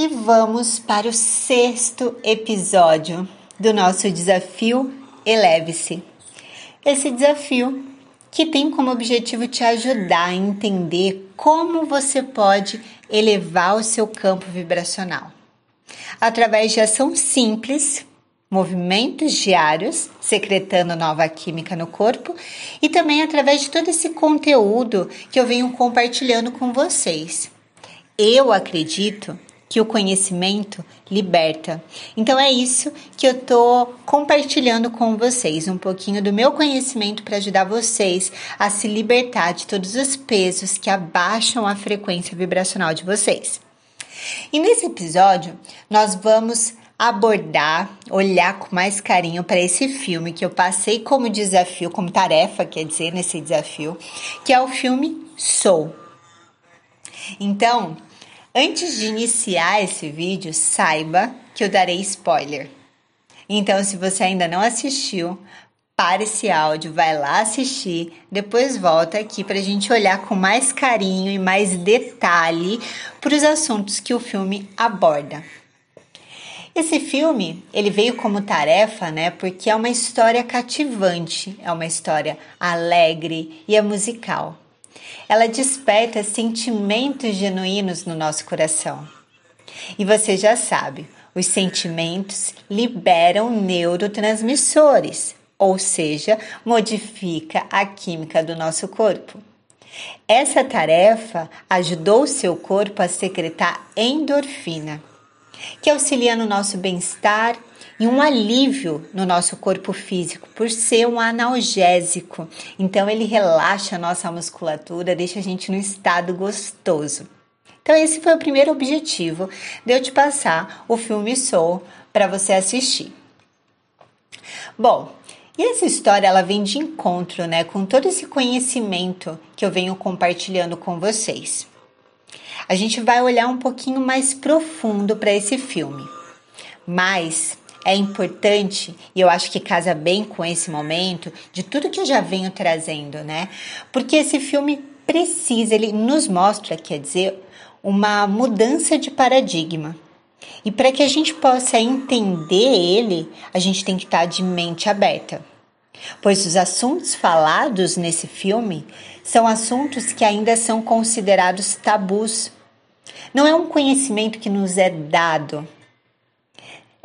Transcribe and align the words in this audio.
E 0.00 0.06
vamos 0.06 0.78
para 0.78 1.08
o 1.08 1.12
sexto 1.12 2.14
episódio 2.22 3.28
do 3.58 3.74
nosso 3.74 4.08
desafio 4.08 4.94
Eleve-se. 5.26 6.04
Esse 6.84 7.10
desafio 7.10 7.84
que 8.30 8.46
tem 8.46 8.70
como 8.70 8.92
objetivo 8.92 9.48
te 9.48 9.64
ajudar 9.64 10.26
a 10.26 10.34
entender 10.34 11.28
como 11.36 11.84
você 11.84 12.22
pode 12.22 12.80
elevar 13.10 13.74
o 13.74 13.82
seu 13.82 14.06
campo 14.06 14.46
vibracional. 14.52 15.32
Através 16.20 16.70
de 16.70 16.80
ação 16.80 17.16
simples, 17.16 18.06
movimentos 18.48 19.32
diários, 19.32 20.08
secretando 20.20 20.94
nova 20.94 21.28
química 21.28 21.74
no 21.74 21.88
corpo, 21.88 22.36
e 22.80 22.88
também 22.88 23.20
através 23.20 23.62
de 23.62 23.70
todo 23.70 23.90
esse 23.90 24.10
conteúdo 24.10 25.10
que 25.32 25.40
eu 25.40 25.44
venho 25.44 25.72
compartilhando 25.72 26.52
com 26.52 26.72
vocês. 26.72 27.50
Eu 28.16 28.52
acredito 28.52 29.36
que 29.68 29.80
o 29.80 29.84
conhecimento 29.84 30.84
liberta. 31.10 31.82
Então 32.16 32.38
é 32.38 32.50
isso 32.50 32.92
que 33.16 33.26
eu 33.26 33.34
tô 33.40 33.86
compartilhando 34.06 34.90
com 34.90 35.16
vocês, 35.16 35.68
um 35.68 35.76
pouquinho 35.76 36.22
do 36.22 36.32
meu 36.32 36.52
conhecimento 36.52 37.22
para 37.22 37.36
ajudar 37.36 37.64
vocês 37.64 38.32
a 38.58 38.70
se 38.70 38.88
libertar 38.88 39.52
de 39.52 39.66
todos 39.66 39.94
os 39.94 40.16
pesos 40.16 40.78
que 40.78 40.88
abaixam 40.88 41.66
a 41.66 41.76
frequência 41.76 42.36
vibracional 42.36 42.94
de 42.94 43.04
vocês. 43.04 43.60
E 44.52 44.58
nesse 44.58 44.86
episódio, 44.86 45.58
nós 45.88 46.14
vamos 46.14 46.74
abordar, 46.98 47.88
olhar 48.10 48.58
com 48.58 48.74
mais 48.74 49.00
carinho 49.00 49.44
para 49.44 49.60
esse 49.60 49.88
filme 49.88 50.32
que 50.32 50.44
eu 50.44 50.50
passei 50.50 50.98
como 50.98 51.30
desafio, 51.30 51.90
como 51.90 52.10
tarefa, 52.10 52.64
quer 52.64 52.84
dizer, 52.84 53.12
nesse 53.12 53.40
desafio, 53.40 53.96
que 54.44 54.52
é 54.52 54.60
o 54.60 54.66
filme 54.66 55.24
Soul. 55.36 55.94
Então, 57.38 57.96
Antes 58.60 58.98
de 58.98 59.06
iniciar 59.06 59.84
esse 59.84 60.10
vídeo, 60.10 60.52
saiba 60.52 61.32
que 61.54 61.62
eu 61.62 61.68
darei 61.68 62.00
spoiler. 62.00 62.68
Então, 63.48 63.84
se 63.84 63.96
você 63.96 64.24
ainda 64.24 64.48
não 64.48 64.60
assistiu, 64.60 65.38
para 65.96 66.24
esse 66.24 66.50
áudio, 66.50 66.92
vai 66.92 67.16
lá 67.16 67.40
assistir, 67.40 68.12
depois 68.28 68.76
volta 68.76 69.16
aqui 69.16 69.44
para 69.44 69.60
a 69.60 69.62
gente 69.62 69.92
olhar 69.92 70.22
com 70.22 70.34
mais 70.34 70.72
carinho 70.72 71.30
e 71.30 71.38
mais 71.38 71.76
detalhe 71.76 72.80
para 73.20 73.32
os 73.32 73.44
assuntos 73.44 74.00
que 74.00 74.12
o 74.12 74.18
filme 74.18 74.68
aborda. 74.76 75.44
Esse 76.74 76.98
filme, 76.98 77.62
ele 77.72 77.90
veio 77.90 78.16
como 78.16 78.42
tarefa, 78.42 79.12
né? 79.12 79.30
Porque 79.30 79.70
é 79.70 79.76
uma 79.76 79.88
história 79.88 80.42
cativante, 80.42 81.56
é 81.62 81.70
uma 81.70 81.86
história 81.86 82.36
alegre 82.58 83.62
e 83.68 83.76
é 83.76 83.82
musical 83.82 84.58
ela 85.28 85.46
desperta 85.46 86.22
sentimentos 86.22 87.34
genuínos 87.34 88.04
no 88.04 88.14
nosso 88.14 88.44
coração. 88.44 89.06
E 89.98 90.04
você 90.04 90.36
já 90.36 90.56
sabe, 90.56 91.08
os 91.34 91.46
sentimentos 91.46 92.54
liberam 92.70 93.50
neurotransmissores, 93.50 95.34
ou 95.58 95.78
seja, 95.78 96.38
modifica 96.64 97.66
a 97.70 97.84
química 97.84 98.42
do 98.42 98.56
nosso 98.56 98.88
corpo. 98.88 99.38
Essa 100.26 100.62
tarefa 100.62 101.50
ajudou 101.68 102.22
o 102.22 102.28
seu 102.28 102.56
corpo 102.56 103.02
a 103.02 103.08
secretar 103.08 103.88
endorfina, 103.96 105.02
que 105.82 105.90
auxilia 105.90 106.36
no 106.36 106.46
nosso 106.46 106.76
bem-estar 106.76 107.56
e 107.98 108.06
um 108.06 108.20
alívio 108.20 109.04
no 109.12 109.26
nosso 109.26 109.56
corpo 109.56 109.92
físico 109.92 110.48
por 110.54 110.70
ser 110.70 111.06
um 111.08 111.18
analgésico. 111.18 112.48
Então 112.78 113.08
ele 113.10 113.24
relaxa 113.24 113.96
a 113.96 113.98
nossa 113.98 114.30
musculatura, 114.30 115.16
deixa 115.16 115.40
a 115.40 115.42
gente 115.42 115.70
num 115.70 115.78
estado 115.78 116.32
gostoso. 116.34 117.28
Então 117.82 117.96
esse 117.96 118.20
foi 118.20 118.34
o 118.34 118.38
primeiro 118.38 118.70
objetivo 118.70 119.48
de 119.84 119.92
eu 119.92 120.02
te 120.02 120.12
passar 120.12 120.84
o 120.86 120.96
filme 120.96 121.34
Soul 121.34 121.82
para 122.12 122.26
você 122.26 122.52
assistir. 122.52 123.12
Bom, 124.78 125.12
e 125.56 125.70
essa 125.70 125.86
história 125.86 126.28
ela 126.28 126.42
vem 126.42 126.62
de 126.62 126.78
encontro, 126.78 127.46
né, 127.46 127.64
com 127.64 127.84
todo 127.84 128.06
esse 128.06 128.26
conhecimento 128.26 129.38
que 129.56 129.64
eu 129.64 129.70
venho 129.72 129.96
compartilhando 129.96 130.76
com 130.76 131.00
vocês. 131.00 131.66
A 132.68 132.74
gente 132.74 133.00
vai 133.00 133.20
olhar 133.22 133.48
um 133.48 133.56
pouquinho 133.56 134.00
mais 134.00 134.34
profundo 134.34 135.16
para 135.16 135.32
esse 135.32 135.58
filme. 135.58 136.06
Mas 136.86 137.58
é 137.88 137.94
importante, 137.94 138.94
e 139.14 139.20
eu 139.22 139.30
acho 139.30 139.50
que 139.50 139.58
casa 139.58 139.94
bem 139.94 140.22
com 140.22 140.44
esse 140.44 140.70
momento, 140.70 141.32
de 141.50 141.62
tudo 141.62 141.88
que 141.88 141.98
eu 141.98 142.04
já 142.04 142.20
venho 142.20 142.50
trazendo, 142.50 143.24
né? 143.24 143.48
Porque 143.90 144.16
esse 144.16 144.38
filme 144.38 144.84
precisa, 145.06 145.74
ele 145.74 145.90
nos 145.90 146.28
mostra, 146.28 146.76
quer 146.76 146.98
dizer, 146.98 147.42
uma 147.82 148.26
mudança 148.26 148.98
de 148.98 149.10
paradigma. 149.10 149.96
E 150.62 150.70
para 150.70 150.92
que 150.92 151.02
a 151.02 151.08
gente 151.08 151.32
possa 151.32 151.80
entender 151.80 152.74
ele, 152.74 153.26
a 153.54 153.58
gente 153.58 153.82
tem 153.82 153.96
que 153.96 154.04
estar 154.04 154.26
de 154.26 154.42
mente 154.42 154.90
aberta. 154.90 155.42
Pois 156.20 156.44
os 156.44 156.56
assuntos 156.56 157.14
falados 157.14 157.96
nesse 157.96 158.26
filme 158.26 158.86
são 159.24 159.46
assuntos 159.46 160.12
que 160.12 160.26
ainda 160.26 160.54
são 160.58 160.82
considerados 160.82 161.74
tabus. 161.76 162.52
Não 163.32 163.46
é 163.46 163.54
um 163.54 163.64
conhecimento 163.64 164.38
que 164.38 164.50
nos 164.50 164.76
é 164.76 164.90
dado, 164.90 165.66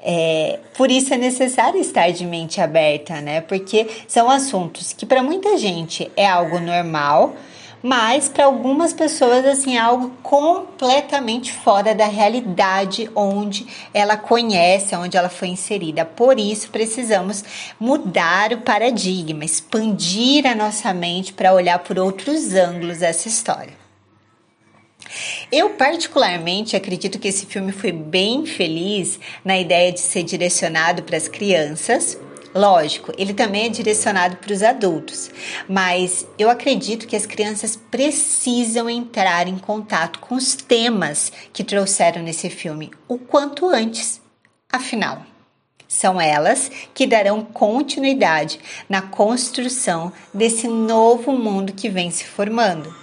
é, 0.05 0.59
por 0.75 0.91
isso 0.91 1.13
é 1.13 1.17
necessário 1.17 1.79
estar 1.79 2.11
de 2.11 2.25
mente 2.25 2.59
aberta, 2.59 3.21
né? 3.21 3.39
Porque 3.39 3.87
são 4.05 4.29
assuntos 4.29 4.91
que 4.91 5.05
para 5.05 5.23
muita 5.23 5.57
gente 5.57 6.11
é 6.17 6.27
algo 6.27 6.59
normal, 6.59 7.33
mas 7.81 8.27
para 8.27 8.45
algumas 8.45 8.91
pessoas 8.91 9.45
assim 9.45 9.77
é 9.77 9.79
algo 9.79 10.11
completamente 10.21 11.53
fora 11.53 11.95
da 11.95 12.05
realidade 12.05 13.09
onde 13.15 13.65
ela 13.93 14.17
conhece, 14.17 14.93
onde 14.93 15.15
ela 15.15 15.29
foi 15.29 15.47
inserida. 15.47 16.03
Por 16.03 16.37
isso 16.37 16.69
precisamos 16.69 17.43
mudar 17.79 18.51
o 18.51 18.57
paradigma, 18.57 19.45
expandir 19.45 20.45
a 20.45 20.53
nossa 20.53 20.93
mente 20.93 21.31
para 21.31 21.53
olhar 21.53 21.79
por 21.79 21.97
outros 21.97 22.53
ângulos 22.53 23.01
essa 23.01 23.29
história. 23.29 23.82
Eu, 25.51 25.71
particularmente, 25.71 26.75
acredito 26.75 27.19
que 27.19 27.27
esse 27.27 27.45
filme 27.45 27.71
foi 27.71 27.91
bem 27.91 28.45
feliz 28.45 29.19
na 29.43 29.59
ideia 29.59 29.91
de 29.91 29.99
ser 29.99 30.23
direcionado 30.23 31.03
para 31.03 31.17
as 31.17 31.27
crianças. 31.27 32.17
Lógico, 32.55 33.11
ele 33.17 33.33
também 33.33 33.65
é 33.65 33.69
direcionado 33.69 34.37
para 34.37 34.53
os 34.53 34.61
adultos, 34.61 35.31
mas 35.67 36.27
eu 36.37 36.51
acredito 36.51 37.07
que 37.07 37.15
as 37.15 37.25
crianças 37.25 37.75
precisam 37.75 38.87
entrar 38.87 39.47
em 39.47 39.57
contato 39.57 40.19
com 40.19 40.35
os 40.35 40.53
temas 40.53 41.31
que 41.51 41.63
trouxeram 41.63 42.21
nesse 42.21 42.51
filme 42.51 42.91
o 43.07 43.17
quanto 43.17 43.67
antes. 43.67 44.21
Afinal, 44.71 45.25
são 45.87 46.21
elas 46.21 46.71
que 46.93 47.07
darão 47.07 47.43
continuidade 47.43 48.59
na 48.87 49.01
construção 49.01 50.11
desse 50.33 50.67
novo 50.67 51.31
mundo 51.31 51.73
que 51.73 51.89
vem 51.89 52.11
se 52.11 52.23
formando. 52.23 53.02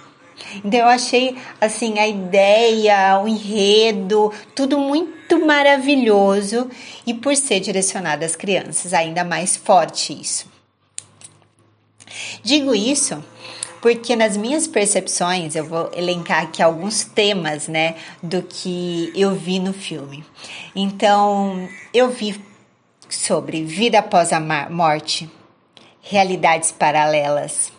Então 0.63 0.79
eu 0.79 0.87
achei 0.87 1.37
assim 1.59 1.99
a 1.99 2.07
ideia, 2.07 3.19
o 3.23 3.27
enredo, 3.27 4.31
tudo 4.55 4.79
muito 4.79 5.45
maravilhoso 5.45 6.69
e 7.05 7.13
por 7.13 7.35
ser 7.35 7.59
direcionado 7.59 8.25
às 8.25 8.35
crianças, 8.35 8.93
ainda 8.93 9.23
mais 9.23 9.55
forte 9.55 10.19
isso. 10.19 10.45
Digo 12.43 12.75
isso 12.75 13.23
porque 13.81 14.15
nas 14.15 14.37
minhas 14.37 14.67
percepções, 14.67 15.55
eu 15.55 15.65
vou 15.65 15.89
elencar 15.93 16.43
aqui 16.43 16.61
alguns 16.61 17.03
temas, 17.03 17.67
né, 17.67 17.95
do 18.21 18.43
que 18.43 19.11
eu 19.15 19.33
vi 19.33 19.57
no 19.57 19.73
filme. 19.73 20.23
Então, 20.75 21.67
eu 21.91 22.11
vi 22.11 22.39
sobre 23.09 23.63
vida 23.63 23.97
após 23.97 24.31
a 24.31 24.39
morte, 24.69 25.27
realidades 25.99 26.71
paralelas, 26.71 27.73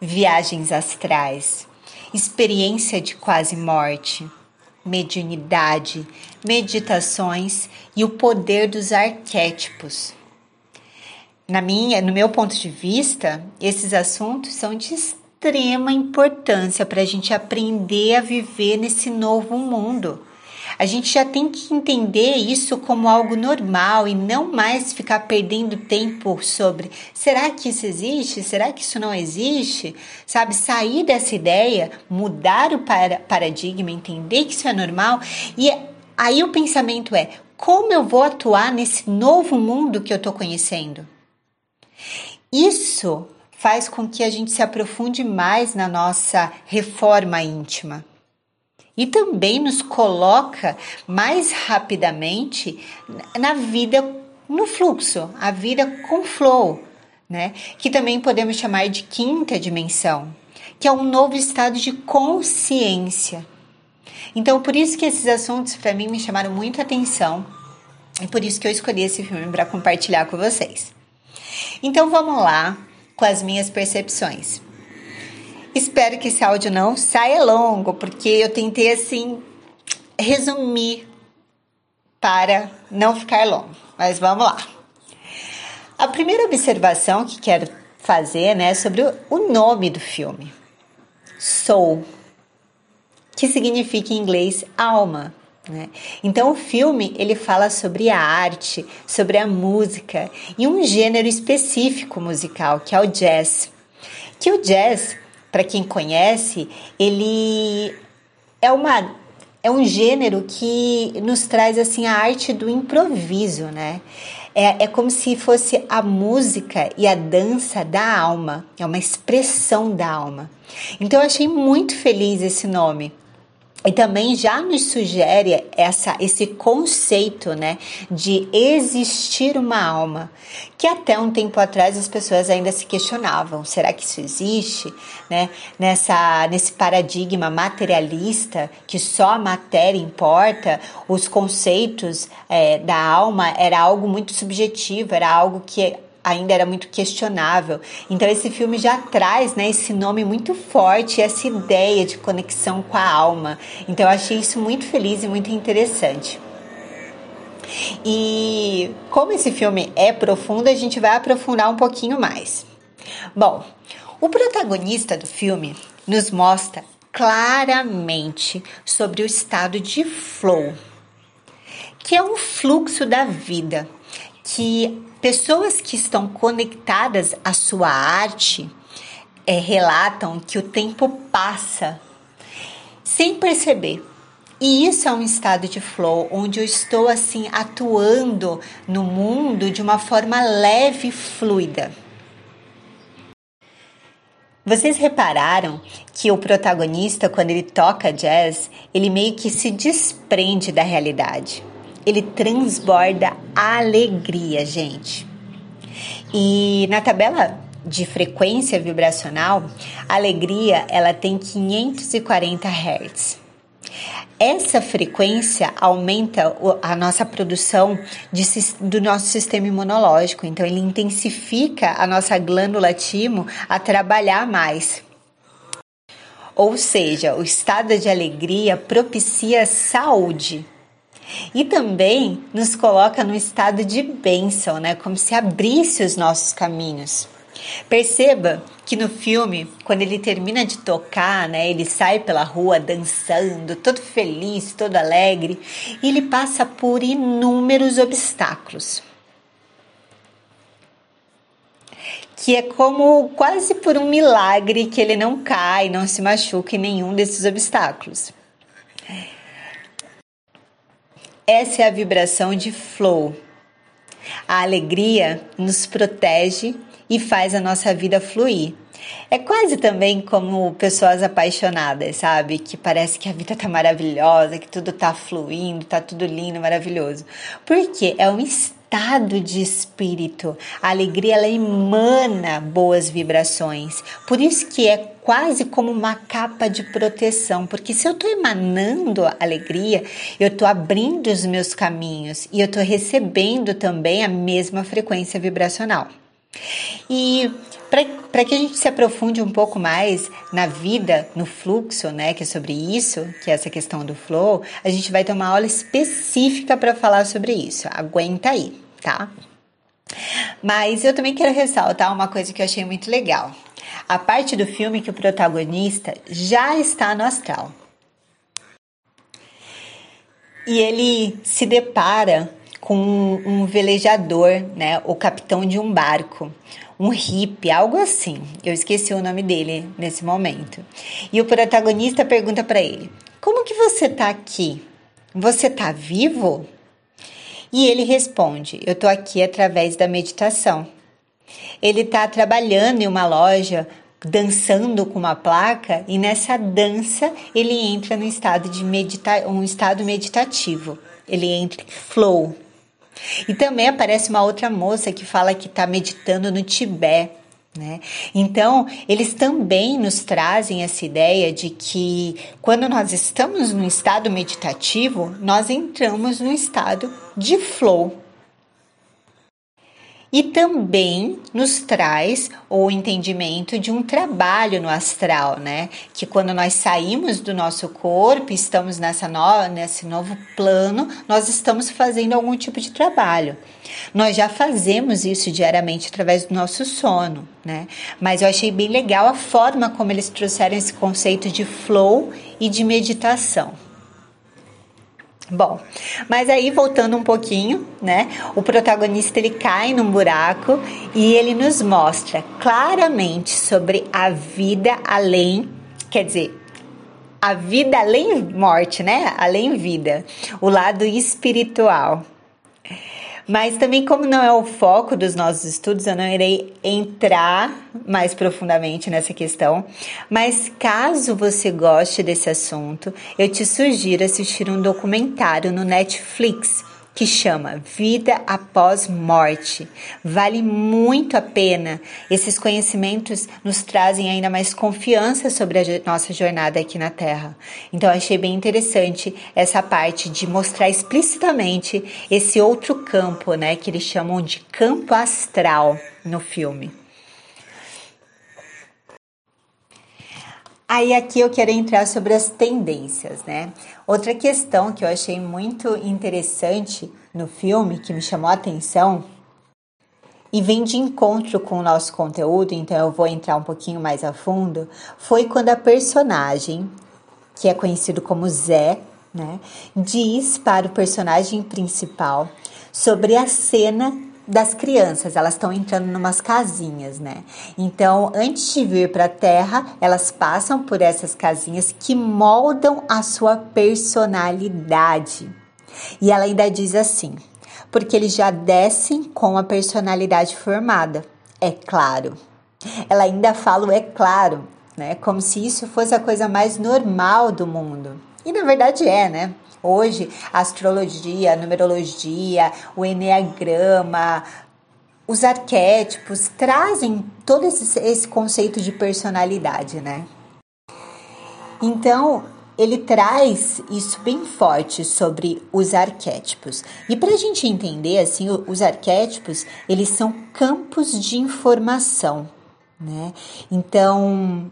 viagens 0.00 0.70
astrais, 0.70 1.66
experiência 2.12 3.00
de 3.00 3.14
quase 3.16 3.56
morte, 3.56 4.28
mediunidade, 4.84 6.06
meditações 6.46 7.68
e 7.96 8.04
o 8.04 8.10
poder 8.10 8.68
dos 8.68 8.92
arquétipos. 8.92 10.12
Na 11.48 11.60
minha, 11.60 12.00
no 12.00 12.12
meu 12.12 12.28
ponto 12.28 12.54
de 12.54 12.68
vista, 12.68 13.44
esses 13.60 13.92
assuntos 13.92 14.52
são 14.54 14.74
de 14.74 14.94
extrema 14.94 15.92
importância 15.92 16.86
para 16.86 17.02
a 17.02 17.04
gente 17.04 17.34
aprender 17.34 18.16
a 18.16 18.20
viver 18.20 18.76
nesse 18.76 19.10
novo 19.10 19.56
mundo 19.56 20.20
a 20.78 20.86
gente 20.86 21.12
já 21.12 21.24
tem 21.24 21.48
que 21.48 21.72
entender 21.72 22.36
isso 22.36 22.78
como 22.78 23.08
algo 23.08 23.36
normal 23.36 24.08
e 24.08 24.14
não 24.14 24.50
mais 24.50 24.92
ficar 24.92 25.20
perdendo 25.20 25.76
tempo 25.76 26.42
sobre 26.42 26.90
será 27.14 27.50
que 27.50 27.68
isso 27.68 27.86
existe? 27.86 28.42
Será 28.42 28.72
que 28.72 28.82
isso 28.82 28.98
não 28.98 29.14
existe? 29.14 29.94
Sabe, 30.26 30.54
sair 30.54 31.04
dessa 31.04 31.34
ideia, 31.34 31.90
mudar 32.08 32.72
o 32.72 32.80
paradigma, 33.28 33.90
entender 33.90 34.44
que 34.44 34.52
isso 34.52 34.68
é 34.68 34.72
normal 34.72 35.20
e 35.56 35.70
aí 36.16 36.42
o 36.42 36.48
pensamento 36.48 37.14
é 37.14 37.30
como 37.56 37.92
eu 37.92 38.02
vou 38.02 38.24
atuar 38.24 38.72
nesse 38.72 39.08
novo 39.08 39.56
mundo 39.56 40.00
que 40.00 40.12
eu 40.12 40.16
estou 40.16 40.32
conhecendo? 40.32 41.06
Isso 42.52 43.28
faz 43.52 43.88
com 43.88 44.08
que 44.08 44.24
a 44.24 44.28
gente 44.28 44.50
se 44.50 44.60
aprofunde 44.60 45.22
mais 45.22 45.72
na 45.72 45.86
nossa 45.86 46.52
reforma 46.66 47.40
íntima. 47.40 48.04
E 48.96 49.06
também 49.06 49.58
nos 49.58 49.82
coloca 49.82 50.76
mais 51.06 51.52
rapidamente 51.52 52.78
na 53.38 53.54
vida 53.54 54.22
no 54.48 54.66
fluxo, 54.66 55.30
a 55.40 55.50
vida 55.50 55.86
com 56.08 56.24
flow, 56.24 56.82
né? 57.28 57.52
Que 57.78 57.88
também 57.88 58.20
podemos 58.20 58.56
chamar 58.56 58.88
de 58.88 59.02
quinta 59.04 59.58
dimensão, 59.58 60.34
que 60.78 60.86
é 60.86 60.92
um 60.92 61.02
novo 61.02 61.34
estado 61.34 61.78
de 61.78 61.92
consciência. 61.92 63.46
Então, 64.34 64.60
por 64.60 64.76
isso 64.76 64.98
que 64.98 65.06
esses 65.06 65.26
assuntos 65.26 65.76
para 65.76 65.94
mim 65.94 66.08
me 66.08 66.20
chamaram 66.20 66.50
muita 66.50 66.82
atenção 66.82 67.46
e 68.20 68.26
por 68.26 68.44
isso 68.44 68.60
que 68.60 68.66
eu 68.66 68.70
escolhi 68.72 69.02
esse 69.02 69.22
filme 69.22 69.50
para 69.50 69.64
compartilhar 69.64 70.26
com 70.26 70.36
vocês. 70.36 70.92
Então, 71.82 72.10
vamos 72.10 72.36
lá 72.36 72.76
com 73.16 73.24
as 73.24 73.42
minhas 73.42 73.70
percepções. 73.70 74.60
Espero 75.74 76.18
que 76.18 76.28
esse 76.28 76.44
áudio 76.44 76.70
não 76.70 76.96
saia 76.96 77.42
longo, 77.42 77.94
porque 77.94 78.28
eu 78.28 78.50
tentei 78.50 78.92
assim 78.92 79.42
resumir 80.18 81.08
para 82.20 82.70
não 82.90 83.18
ficar 83.18 83.44
longo. 83.44 83.70
Mas 83.96 84.18
vamos 84.18 84.44
lá. 84.44 84.58
A 85.98 86.08
primeira 86.08 86.44
observação 86.44 87.24
que 87.24 87.40
quero 87.40 87.68
fazer, 87.98 88.54
né, 88.54 88.70
é 88.70 88.74
sobre 88.74 89.02
o 89.30 89.52
nome 89.52 89.88
do 89.88 90.00
filme. 90.00 90.52
Soul, 91.38 92.04
que 93.36 93.48
significa 93.48 94.12
em 94.12 94.18
inglês 94.18 94.64
alma. 94.76 95.34
Né? 95.68 95.88
Então 96.22 96.50
o 96.50 96.56
filme 96.56 97.14
ele 97.16 97.34
fala 97.34 97.70
sobre 97.70 98.10
a 98.10 98.18
arte, 98.18 98.84
sobre 99.06 99.38
a 99.38 99.46
música 99.46 100.30
e 100.58 100.66
um 100.66 100.82
gênero 100.82 101.28
específico 101.28 102.20
musical 102.20 102.80
que 102.80 102.94
é 102.94 103.00
o 103.00 103.06
jazz. 103.06 103.70
Que 104.38 104.50
o 104.50 104.60
jazz 104.60 105.16
para 105.52 105.62
quem 105.62 105.84
conhece, 105.84 106.68
ele 106.98 107.94
é 108.60 108.72
uma 108.72 109.20
é 109.62 109.70
um 109.70 109.84
gênero 109.84 110.42
que 110.42 111.12
nos 111.22 111.46
traz 111.46 111.78
assim 111.78 112.06
a 112.06 112.14
arte 112.14 112.52
do 112.52 112.68
improviso, 112.68 113.66
né? 113.66 114.00
É, 114.54 114.84
é 114.84 114.86
como 114.88 115.08
se 115.08 115.36
fosse 115.36 115.84
a 115.88 116.02
música 116.02 116.90
e 116.98 117.06
a 117.06 117.14
dança 117.14 117.84
da 117.84 118.18
alma, 118.18 118.66
é 118.76 118.84
uma 118.84 118.98
expressão 118.98 119.94
da 119.94 120.10
alma. 120.10 120.50
Então 121.00 121.20
eu 121.20 121.26
achei 121.26 121.46
muito 121.46 121.94
feliz 121.94 122.42
esse 122.42 122.66
nome, 122.66 123.12
e 123.84 123.90
também 123.90 124.36
já 124.36 124.62
nos 124.62 124.92
sugere 124.92 125.64
essa, 125.76 126.16
esse 126.20 126.46
conceito 126.46 127.54
né, 127.54 127.78
de 128.10 128.48
existir 128.52 129.56
uma 129.56 129.82
alma, 129.82 130.30
que 130.78 130.86
até 130.86 131.18
um 131.18 131.30
tempo 131.30 131.58
atrás 131.58 131.98
as 131.98 132.06
pessoas 132.06 132.48
ainda 132.48 132.70
se 132.70 132.86
questionavam: 132.86 133.64
será 133.64 133.92
que 133.92 134.04
isso 134.04 134.20
existe? 134.20 134.92
Né? 135.28 135.50
Nessa, 135.78 136.46
nesse 136.48 136.72
paradigma 136.72 137.50
materialista 137.50 138.70
que 138.86 138.98
só 138.98 139.30
a 139.30 139.38
matéria 139.38 139.98
importa, 139.98 140.80
os 141.08 141.26
conceitos 141.26 142.28
é, 142.48 142.78
da 142.78 142.96
alma 142.96 143.52
era 143.58 143.80
algo 143.80 144.06
muito 144.06 144.32
subjetivo, 144.32 145.14
era 145.14 145.28
algo 145.28 145.62
que 145.66 145.96
ainda 146.22 146.54
era 146.54 146.66
muito 146.66 146.88
questionável. 146.88 147.80
Então 148.08 148.28
esse 148.28 148.50
filme 148.50 148.78
já 148.78 148.98
traz, 148.98 149.54
né, 149.54 149.68
esse 149.68 149.92
nome 149.92 150.24
muito 150.24 150.54
forte, 150.54 151.20
essa 151.20 151.46
ideia 151.46 152.04
de 152.04 152.18
conexão 152.18 152.82
com 152.82 152.96
a 152.96 153.10
alma. 153.10 153.58
Então 153.88 154.06
eu 154.06 154.12
achei 154.12 154.38
isso 154.38 154.60
muito 154.60 154.84
feliz 154.84 155.22
e 155.22 155.28
muito 155.28 155.50
interessante. 155.50 156.40
E 158.04 158.94
como 159.10 159.32
esse 159.32 159.50
filme 159.50 159.92
é 159.96 160.12
profundo, 160.12 160.68
a 160.68 160.74
gente 160.74 161.00
vai 161.00 161.16
aprofundar 161.16 161.70
um 161.70 161.76
pouquinho 161.76 162.20
mais. 162.20 162.66
Bom, 163.34 163.64
o 164.20 164.28
protagonista 164.28 165.16
do 165.16 165.26
filme 165.26 165.76
nos 166.06 166.30
mostra 166.30 166.84
claramente 167.12 168.62
sobre 168.84 169.22
o 169.22 169.26
estado 169.26 169.78
de 169.78 170.04
flow, 170.04 170.72
que 171.98 172.16
é 172.16 172.22
um 172.22 172.36
fluxo 172.36 173.04
da 173.04 173.24
vida 173.24 173.88
que 174.44 175.02
pessoas 175.20 175.80
que 175.80 175.96
estão 175.96 176.26
conectadas 176.26 177.34
à 177.44 177.52
sua 177.52 177.88
arte 177.88 178.68
é, 179.46 179.58
relatam 179.58 180.40
que 180.40 180.58
o 180.58 180.62
tempo 180.62 181.08
passa 181.30 182.00
sem 183.04 183.36
perceber. 183.36 184.04
E 184.60 184.86
isso 184.86 185.08
é 185.08 185.12
um 185.12 185.22
estado 185.22 185.66
de 185.66 185.80
flow, 185.80 186.28
onde 186.30 186.60
eu 186.60 186.64
estou 186.64 187.08
assim 187.08 187.48
atuando 187.50 188.60
no 188.86 189.02
mundo 189.02 189.70
de 189.70 189.82
uma 189.82 189.98
forma 189.98 190.40
leve 190.40 191.08
e 191.08 191.12
fluida. 191.12 191.92
Vocês 194.64 194.96
repararam 194.96 195.80
que 196.12 196.30
o 196.30 196.38
protagonista, 196.38 197.28
quando 197.28 197.50
ele 197.50 197.64
toca 197.64 198.12
jazz, 198.12 198.70
ele 198.94 199.10
meio 199.10 199.34
que 199.34 199.50
se 199.50 199.72
desprende 199.72 200.70
da 200.70 200.84
realidade 200.84 201.64
ele 202.04 202.22
transborda 202.22 203.36
alegria, 203.54 204.64
gente. 204.64 205.26
E 206.32 206.86
na 206.90 207.00
tabela 207.00 207.58
de 207.84 208.06
frequência 208.06 208.80
vibracional, 208.80 209.64
a 210.08 210.14
alegria 210.14 210.86
ela 210.88 211.12
tem 211.12 211.36
540 211.36 212.68
Hz. 212.68 213.42
Essa 214.38 214.80
frequência 214.80 215.72
aumenta 215.80 216.56
a 216.82 216.96
nossa 216.96 217.24
produção 217.24 217.96
de, 218.32 218.42
do 218.80 219.00
nosso 219.00 219.26
sistema 219.26 219.68
imunológico, 219.68 220.46
então 220.46 220.66
ele 220.66 220.80
intensifica 220.80 221.94
a 221.96 222.06
nossa 222.06 222.36
glândula 222.38 222.92
timo 222.92 223.46
a 223.68 223.78
trabalhar 223.78 224.46
mais. 224.46 225.02
Ou 226.56 226.76
seja, 226.76 227.34
o 227.34 227.42
estado 227.42 227.96
de 227.96 228.08
alegria 228.08 228.76
propicia 228.76 229.64
saúde, 229.64 230.66
e 231.54 231.64
também 231.64 232.42
nos 232.52 232.74
coloca 232.76 233.24
no 233.24 233.34
estado 233.34 233.84
de 233.84 234.02
bênção, 234.02 234.78
né? 234.78 234.94
Como 234.94 235.16
se 235.16 235.34
abrisse 235.34 236.02
os 236.02 236.16
nossos 236.16 236.52
caminhos. 236.52 237.28
Perceba 237.88 238.62
que 238.84 238.96
no 238.96 239.08
filme, 239.08 239.70
quando 239.84 240.02
ele 240.02 240.18
termina 240.18 240.64
de 240.64 240.78
tocar, 240.78 241.48
né, 241.48 241.70
ele 241.70 241.84
sai 241.84 242.20
pela 242.20 242.42
rua 242.42 242.80
dançando, 242.80 243.76
todo 243.76 244.00
feliz, 244.00 244.72
todo 244.72 244.96
alegre, 244.96 245.60
e 246.02 246.08
ele 246.08 246.22
passa 246.22 246.66
por 246.66 247.02
inúmeros 247.02 247.98
obstáculos. 247.98 249.02
Que 252.36 252.56
é 252.56 252.62
como 252.62 253.28
quase 253.36 253.76
por 253.76 253.96
um 253.96 254.08
milagre 254.08 254.86
que 254.86 255.00
ele 255.00 255.16
não 255.16 255.42
cai, 255.44 255.88
não 255.88 256.08
se 256.08 256.20
machuca 256.20 256.74
em 256.74 256.78
nenhum 256.78 257.14
desses 257.14 257.44
obstáculos. 257.44 258.32
Essa 261.54 261.82
é 261.82 261.86
a 261.86 261.90
vibração 261.90 262.54
de 262.54 262.72
flow. 262.72 263.36
A 264.48 264.62
alegria 264.62 265.38
nos 265.58 265.84
protege 265.84 266.74
e 267.10 267.20
faz 267.20 267.54
a 267.54 267.60
nossa 267.60 267.94
vida 267.94 268.22
fluir. 268.22 268.72
É 269.30 269.38
quase 269.38 269.76
também 269.76 270.22
como 270.22 270.72
pessoas 270.76 271.22
apaixonadas, 271.22 272.16
sabe? 272.16 272.58
Que 272.58 272.74
parece 272.74 273.18
que 273.18 273.28
a 273.28 273.34
vida 273.34 273.54
tá 273.54 273.68
maravilhosa, 273.68 274.58
que 274.58 274.66
tudo 274.66 274.92
tá 274.92 275.12
fluindo, 275.12 275.84
tá 275.84 276.00
tudo 276.00 276.24
lindo, 276.24 276.58
maravilhoso. 276.58 277.26
Porque 277.66 278.14
é 278.16 278.30
um 278.30 278.40
estado 278.40 278.81
de 279.42 279.62
espírito. 279.62 280.56
A 280.82 280.90
alegria 280.90 281.36
ela 281.36 281.48
emana 281.48 282.60
boas 282.60 283.08
vibrações. 283.08 284.02
Por 284.26 284.40
isso 284.40 284.66
que 284.66 284.86
é 284.86 284.98
quase 285.22 285.64
como 285.64 285.90
uma 285.90 286.14
capa 286.14 286.68
de 286.68 286.82
proteção, 286.82 287.66
porque 287.66 287.94
se 287.94 288.06
eu 288.06 288.12
estou 288.12 288.28
emanando 288.28 289.24
alegria, 289.40 290.04
eu 290.38 290.48
estou 290.48 290.66
abrindo 290.66 291.28
os 291.28 291.46
meus 291.46 291.74
caminhos 291.74 292.48
e 292.52 292.60
eu 292.60 292.66
estou 292.66 292.82
recebendo 292.82 293.72
também 293.72 294.24
a 294.24 294.28
mesma 294.28 294.84
frequência 294.84 295.38
vibracional. 295.38 296.08
E 297.08 297.50
para 298.30 298.44
que 298.44 298.54
a 298.54 298.58
gente 298.58 298.76
se 298.76 298.88
aprofunde 298.88 299.42
um 299.42 299.50
pouco 299.50 299.78
mais 299.78 300.30
na 300.52 300.66
vida, 300.66 301.28
no 301.36 301.46
fluxo, 301.46 302.10
né, 302.10 302.32
que 302.34 302.42
é 302.42 302.46
sobre 302.46 302.72
isso, 302.72 303.26
que 303.44 303.50
é 303.50 303.54
essa 303.54 303.68
questão 303.68 304.04
do 304.04 304.14
flow, 304.14 304.62
a 304.82 304.88
gente 304.88 305.12
vai 305.12 305.22
ter 305.24 305.32
uma 305.32 305.46
aula 305.46 305.66
específica 305.66 306.76
para 306.76 306.94
falar 306.94 307.26
sobre 307.26 307.52
isso. 307.52 307.88
Aguenta 307.90 308.50
aí, 308.50 308.81
tá? 309.02 309.28
Mas 310.62 311.04
eu 311.04 311.14
também 311.14 311.34
quero 311.34 311.52
ressaltar 311.52 312.12
uma 312.12 312.28
coisa 312.28 312.52
que 312.52 312.62
eu 312.62 312.66
achei 312.66 312.84
muito 312.84 313.10
legal. 313.10 313.50
A 314.08 314.18
parte 314.18 314.56
do 314.56 314.66
filme 314.66 315.00
que 315.00 315.10
o 315.10 315.14
protagonista 315.14 316.14
já 316.28 316.76
está 316.76 317.14
no 317.14 317.24
astral. 317.24 317.72
E 320.66 320.78
ele 320.78 321.40
se 321.42 321.66
depara 321.66 322.52
com 322.80 322.96
um 322.96 323.66
velejador, 323.66 324.62
né, 324.76 325.00
o 325.04 325.14
capitão 325.14 325.64
de 325.64 325.78
um 325.78 325.92
barco, 325.92 326.52
um 326.98 327.08
hippie, 327.08 327.70
algo 327.70 327.96
assim. 327.96 328.42
Eu 328.64 328.72
esqueci 328.72 329.12
o 329.12 329.22
nome 329.22 329.42
dele 329.42 329.88
nesse 329.98 330.24
momento. 330.24 330.84
E 331.32 331.40
o 331.40 331.44
protagonista 331.44 332.24
pergunta 332.24 332.62
para 332.62 332.80
ele: 332.80 333.10
"Como 333.40 333.64
que 333.64 333.74
você 333.74 334.08
tá 334.08 334.28
aqui? 334.28 334.84
Você 335.34 335.68
tá 335.68 335.90
vivo?" 335.90 336.66
E 337.72 337.88
ele 337.88 338.04
responde: 338.04 338.80
"Eu 338.86 338.94
tô 338.94 339.08
aqui 339.08 339.42
através 339.42 339.96
da 339.96 340.06
meditação." 340.06 340.86
Ele 341.80 342.02
está 342.02 342.26
trabalhando 342.28 343.02
em 343.02 343.06
uma 343.06 343.26
loja 343.26 343.86
dançando 344.24 345.04
com 345.04 345.18
uma 345.18 345.34
placa 345.34 346.04
e 346.06 346.18
nessa 346.18 346.56
dança 346.56 347.32
ele 347.54 347.74
entra 347.74 348.16
no 348.16 348.24
estado 348.24 348.68
de 348.68 348.84
medita 348.84 349.48
um 349.48 349.62
estado 349.62 350.04
meditativo. 350.04 350.98
Ele 351.28 351.46
entra 351.46 351.82
em 351.82 351.90
flow. 351.90 352.56
E 353.48 353.54
também 353.54 353.88
aparece 353.88 354.30
uma 354.30 354.42
outra 354.42 354.70
moça 354.70 355.12
que 355.12 355.24
fala 355.24 355.54
que 355.54 355.66
está 355.66 355.86
meditando 355.86 356.50
no 356.50 356.62
Tibete. 356.62 357.42
Né? 357.76 358.00
Então, 358.34 358.86
eles 359.08 359.32
também 359.32 359.98
nos 359.98 360.22
trazem 360.22 360.82
essa 360.82 361.06
ideia 361.06 361.50
de 361.50 361.70
que 361.70 362.36
quando 362.60 362.86
nós 362.86 363.14
estamos 363.14 363.72
no 363.72 363.86
estado 363.86 364.30
meditativo, 364.30 365.34
nós 365.40 365.70
entramos 365.70 366.38
no 366.38 366.52
estado 366.52 367.10
de 367.36 367.58
flow, 367.58 368.22
e 370.32 370.44
também 370.44 371.38
nos 371.52 371.80
traz 371.80 372.50
o 372.70 372.90
entendimento 372.90 373.78
de 373.78 373.90
um 373.90 374.02
trabalho 374.02 374.80
no 374.80 374.88
astral, 374.88 375.58
né? 375.58 375.90
Que 376.14 376.24
quando 376.24 376.54
nós 376.54 376.72
saímos 376.72 377.38
do 377.38 377.52
nosso 377.52 377.90
corpo, 377.90 378.50
estamos 378.50 378.98
nessa 378.98 379.28
no, 379.28 379.68
nesse 379.68 380.06
novo 380.06 380.34
plano, 380.56 381.06
nós 381.28 381.50
estamos 381.50 381.90
fazendo 381.90 382.32
algum 382.32 382.56
tipo 382.56 382.80
de 382.80 382.92
trabalho. 382.92 383.58
Nós 384.14 384.34
já 384.34 384.48
fazemos 384.48 385.26
isso 385.26 385.52
diariamente 385.52 386.08
através 386.08 386.46
do 386.46 386.54
nosso 386.54 386.82
sono, 386.86 387.46
né? 387.62 387.86
Mas 388.18 388.40
eu 388.40 388.48
achei 388.48 388.70
bem 388.70 388.88
legal 388.88 389.28
a 389.28 389.34
forma 389.34 389.90
como 389.90 390.12
eles 390.12 390.30
trouxeram 390.30 390.74
esse 390.74 390.94
conceito 390.94 391.50
de 391.50 391.66
flow 391.66 392.32
e 392.58 392.70
de 392.70 392.82
meditação. 392.84 393.74
Bom, 395.54 395.78
mas 396.30 396.48
aí 396.48 396.70
voltando 396.70 397.14
um 397.14 397.22
pouquinho, 397.22 397.86
né? 398.00 398.26
O 398.56 398.62
protagonista 398.62 399.38
ele 399.38 399.50
cai 399.50 399.92
num 399.92 400.10
buraco 400.10 400.80
e 401.14 401.34
ele 401.34 401.52
nos 401.52 401.82
mostra 401.82 402.42
claramente 402.58 403.50
sobre 403.50 404.06
a 404.10 404.30
vida 404.30 404.96
além, 405.04 405.68
quer 406.08 406.24
dizer, 406.24 406.58
a 407.38 407.52
vida 407.52 407.98
além 407.98 408.42
morte, 408.42 409.02
né? 409.02 409.34
Além 409.36 409.76
vida, 409.76 410.24
o 410.58 410.70
lado 410.70 411.04
espiritual. 411.04 412.24
Mas 413.52 413.76
também, 413.76 414.02
como 414.02 414.24
não 414.24 414.42
é 414.42 414.50
o 414.50 414.64
foco 414.64 415.14
dos 415.14 415.34
nossos 415.34 415.64
estudos, 415.64 416.06
eu 416.06 416.16
não 416.16 416.26
irei 416.26 416.72
entrar 416.82 417.70
mais 418.08 418.32
profundamente 418.32 419.10
nessa 419.10 419.34
questão. 419.34 419.84
Mas 420.30 420.72
caso 420.78 421.36
você 421.36 421.70
goste 421.70 422.22
desse 422.22 422.48
assunto, 422.48 423.12
eu 423.38 423.46
te 423.50 423.66
sugiro 423.66 424.24
assistir 424.24 424.70
um 424.70 424.80
documentário 424.80 425.70
no 425.70 425.84
Netflix 425.84 426.82
que 427.14 427.26
chama 427.26 427.82
Vida 427.96 428.42
Após 428.46 429.06
Morte. 429.08 429.88
Vale 430.24 430.62
muito 430.62 431.36
a 431.36 431.42
pena. 431.42 432.00
Esses 432.30 432.58
conhecimentos 432.58 433.48
nos 433.62 433.82
trazem 433.82 434.30
ainda 434.30 434.48
mais 434.48 434.72
confiança 434.72 435.50
sobre 435.50 435.78
a 435.78 435.84
nossa 436.06 436.32
jornada 436.32 436.80
aqui 436.80 436.98
na 436.98 437.10
Terra. 437.10 437.56
Então, 437.92 438.10
achei 438.10 438.38
bem 438.38 438.54
interessante 438.54 439.34
essa 439.54 439.82
parte 439.82 440.30
de 440.30 440.46
mostrar 440.46 440.88
explicitamente 440.88 442.02
esse 442.30 442.60
outro 442.60 442.96
campo, 442.96 443.54
né, 443.54 443.76
que 443.76 443.90
eles 443.90 444.02
chamam 444.02 444.40
de 444.40 444.60
campo 444.72 445.14
astral 445.14 445.98
no 446.24 446.40
filme. 446.40 447.01
Aí 450.94 451.14
aqui 451.14 451.40
eu 451.40 451.48
quero 451.48 451.70
entrar 451.70 452.06
sobre 452.06 452.34
as 452.34 452.50
tendências, 452.50 453.42
né? 453.44 453.72
Outra 454.06 454.34
questão 454.34 454.92
que 454.92 455.02
eu 455.02 455.08
achei 455.08 455.40
muito 455.40 455.96
interessante 455.96 457.10
no 457.32 457.46
filme, 457.46 457.98
que 457.98 458.12
me 458.12 458.20
chamou 458.20 458.50
a 458.50 458.52
atenção, 458.52 459.24
e 460.52 460.60
vem 460.60 460.84
de 460.84 460.98
encontro 460.98 461.58
com 461.58 461.78
o 461.78 461.82
nosso 461.82 462.12
conteúdo, 462.12 462.74
então 462.74 462.98
eu 462.98 463.10
vou 463.10 463.26
entrar 463.26 463.56
um 463.56 463.62
pouquinho 463.62 464.02
mais 464.02 464.22
a 464.22 464.34
fundo, 464.34 464.86
foi 465.16 465.46
quando 465.46 465.70
a 465.70 465.76
personagem, 465.76 466.90
que 467.54 467.70
é 467.70 467.72
conhecido 467.72 468.20
como 468.20 468.46
Zé, 468.46 469.00
né, 469.32 469.60
diz 469.96 470.58
para 470.58 470.88
o 470.88 470.90
personagem 470.90 471.62
principal 471.62 472.50
sobre 472.92 473.34
a 473.34 473.46
cena 473.46 474.12
das 474.46 474.74
crianças, 474.74 475.36
elas 475.36 475.54
estão 475.54 475.72
entrando 475.72 476.06
numas 476.06 476.40
casinhas, 476.40 477.18
né? 477.18 477.44
Então, 477.78 478.32
antes 478.34 478.74
de 478.74 478.84
vir 478.84 479.12
para 479.12 479.26
a 479.26 479.28
Terra, 479.28 479.86
elas 480.00 480.30
passam 480.30 480.82
por 480.82 481.00
essas 481.00 481.34
casinhas 481.34 481.94
que 481.98 482.14
moldam 482.14 483.04
a 483.08 483.22
sua 483.22 483.56
personalidade. 483.56 485.50
E 486.20 486.30
ela 486.30 486.44
ainda 486.44 486.70
diz 486.70 486.94
assim: 486.94 487.36
porque 487.90 488.16
eles 488.16 488.34
já 488.34 488.50
descem 488.50 489.22
com 489.22 489.56
a 489.56 489.62
personalidade 489.62 490.56
formada. 490.56 491.24
É 491.60 491.70
claro. 491.70 492.36
Ela 493.08 493.24
ainda 493.24 493.54
fala, 493.54 493.94
é 493.94 494.00
claro, 494.00 494.66
né? 494.96 495.14
Como 495.14 495.40
se 495.40 495.64
isso 495.64 495.86
fosse 495.86 496.14
a 496.14 496.18
coisa 496.18 496.48
mais 496.48 496.78
normal 496.78 497.52
do 497.52 497.66
mundo. 497.66 498.20
E 498.44 498.52
na 498.52 498.64
verdade 498.64 499.08
é, 499.08 499.28
né? 499.28 499.54
Hoje, 499.82 500.30
a 500.52 500.60
astrologia, 500.60 501.52
a 501.52 501.56
numerologia, 501.56 502.72
o 502.94 503.04
enneagrama, 503.04 504.44
os 505.26 505.42
arquétipos 505.42 506.48
trazem 506.56 507.24
todo 507.44 507.66
esse, 507.66 507.98
esse 507.98 508.28
conceito 508.28 508.80
de 508.80 508.92
personalidade, 508.92 510.00
né? 510.00 510.24
Então, 511.80 512.44
ele 512.78 512.98
traz 512.98 513.80
isso 513.90 514.20
bem 514.20 514.44
forte 514.44 515.04
sobre 515.04 515.62
os 515.72 515.94
arquétipos. 515.94 516.84
E 517.08 517.16
para 517.16 517.34
a 517.34 517.36
gente 517.36 517.66
entender, 517.66 518.18
assim, 518.18 518.48
os 518.66 518.80
arquétipos, 518.80 519.66
eles 519.88 520.08
são 520.10 520.32
campos 520.52 521.12
de 521.20 521.38
informação, 521.38 522.48
né? 523.00 523.32
Então, 523.70 524.70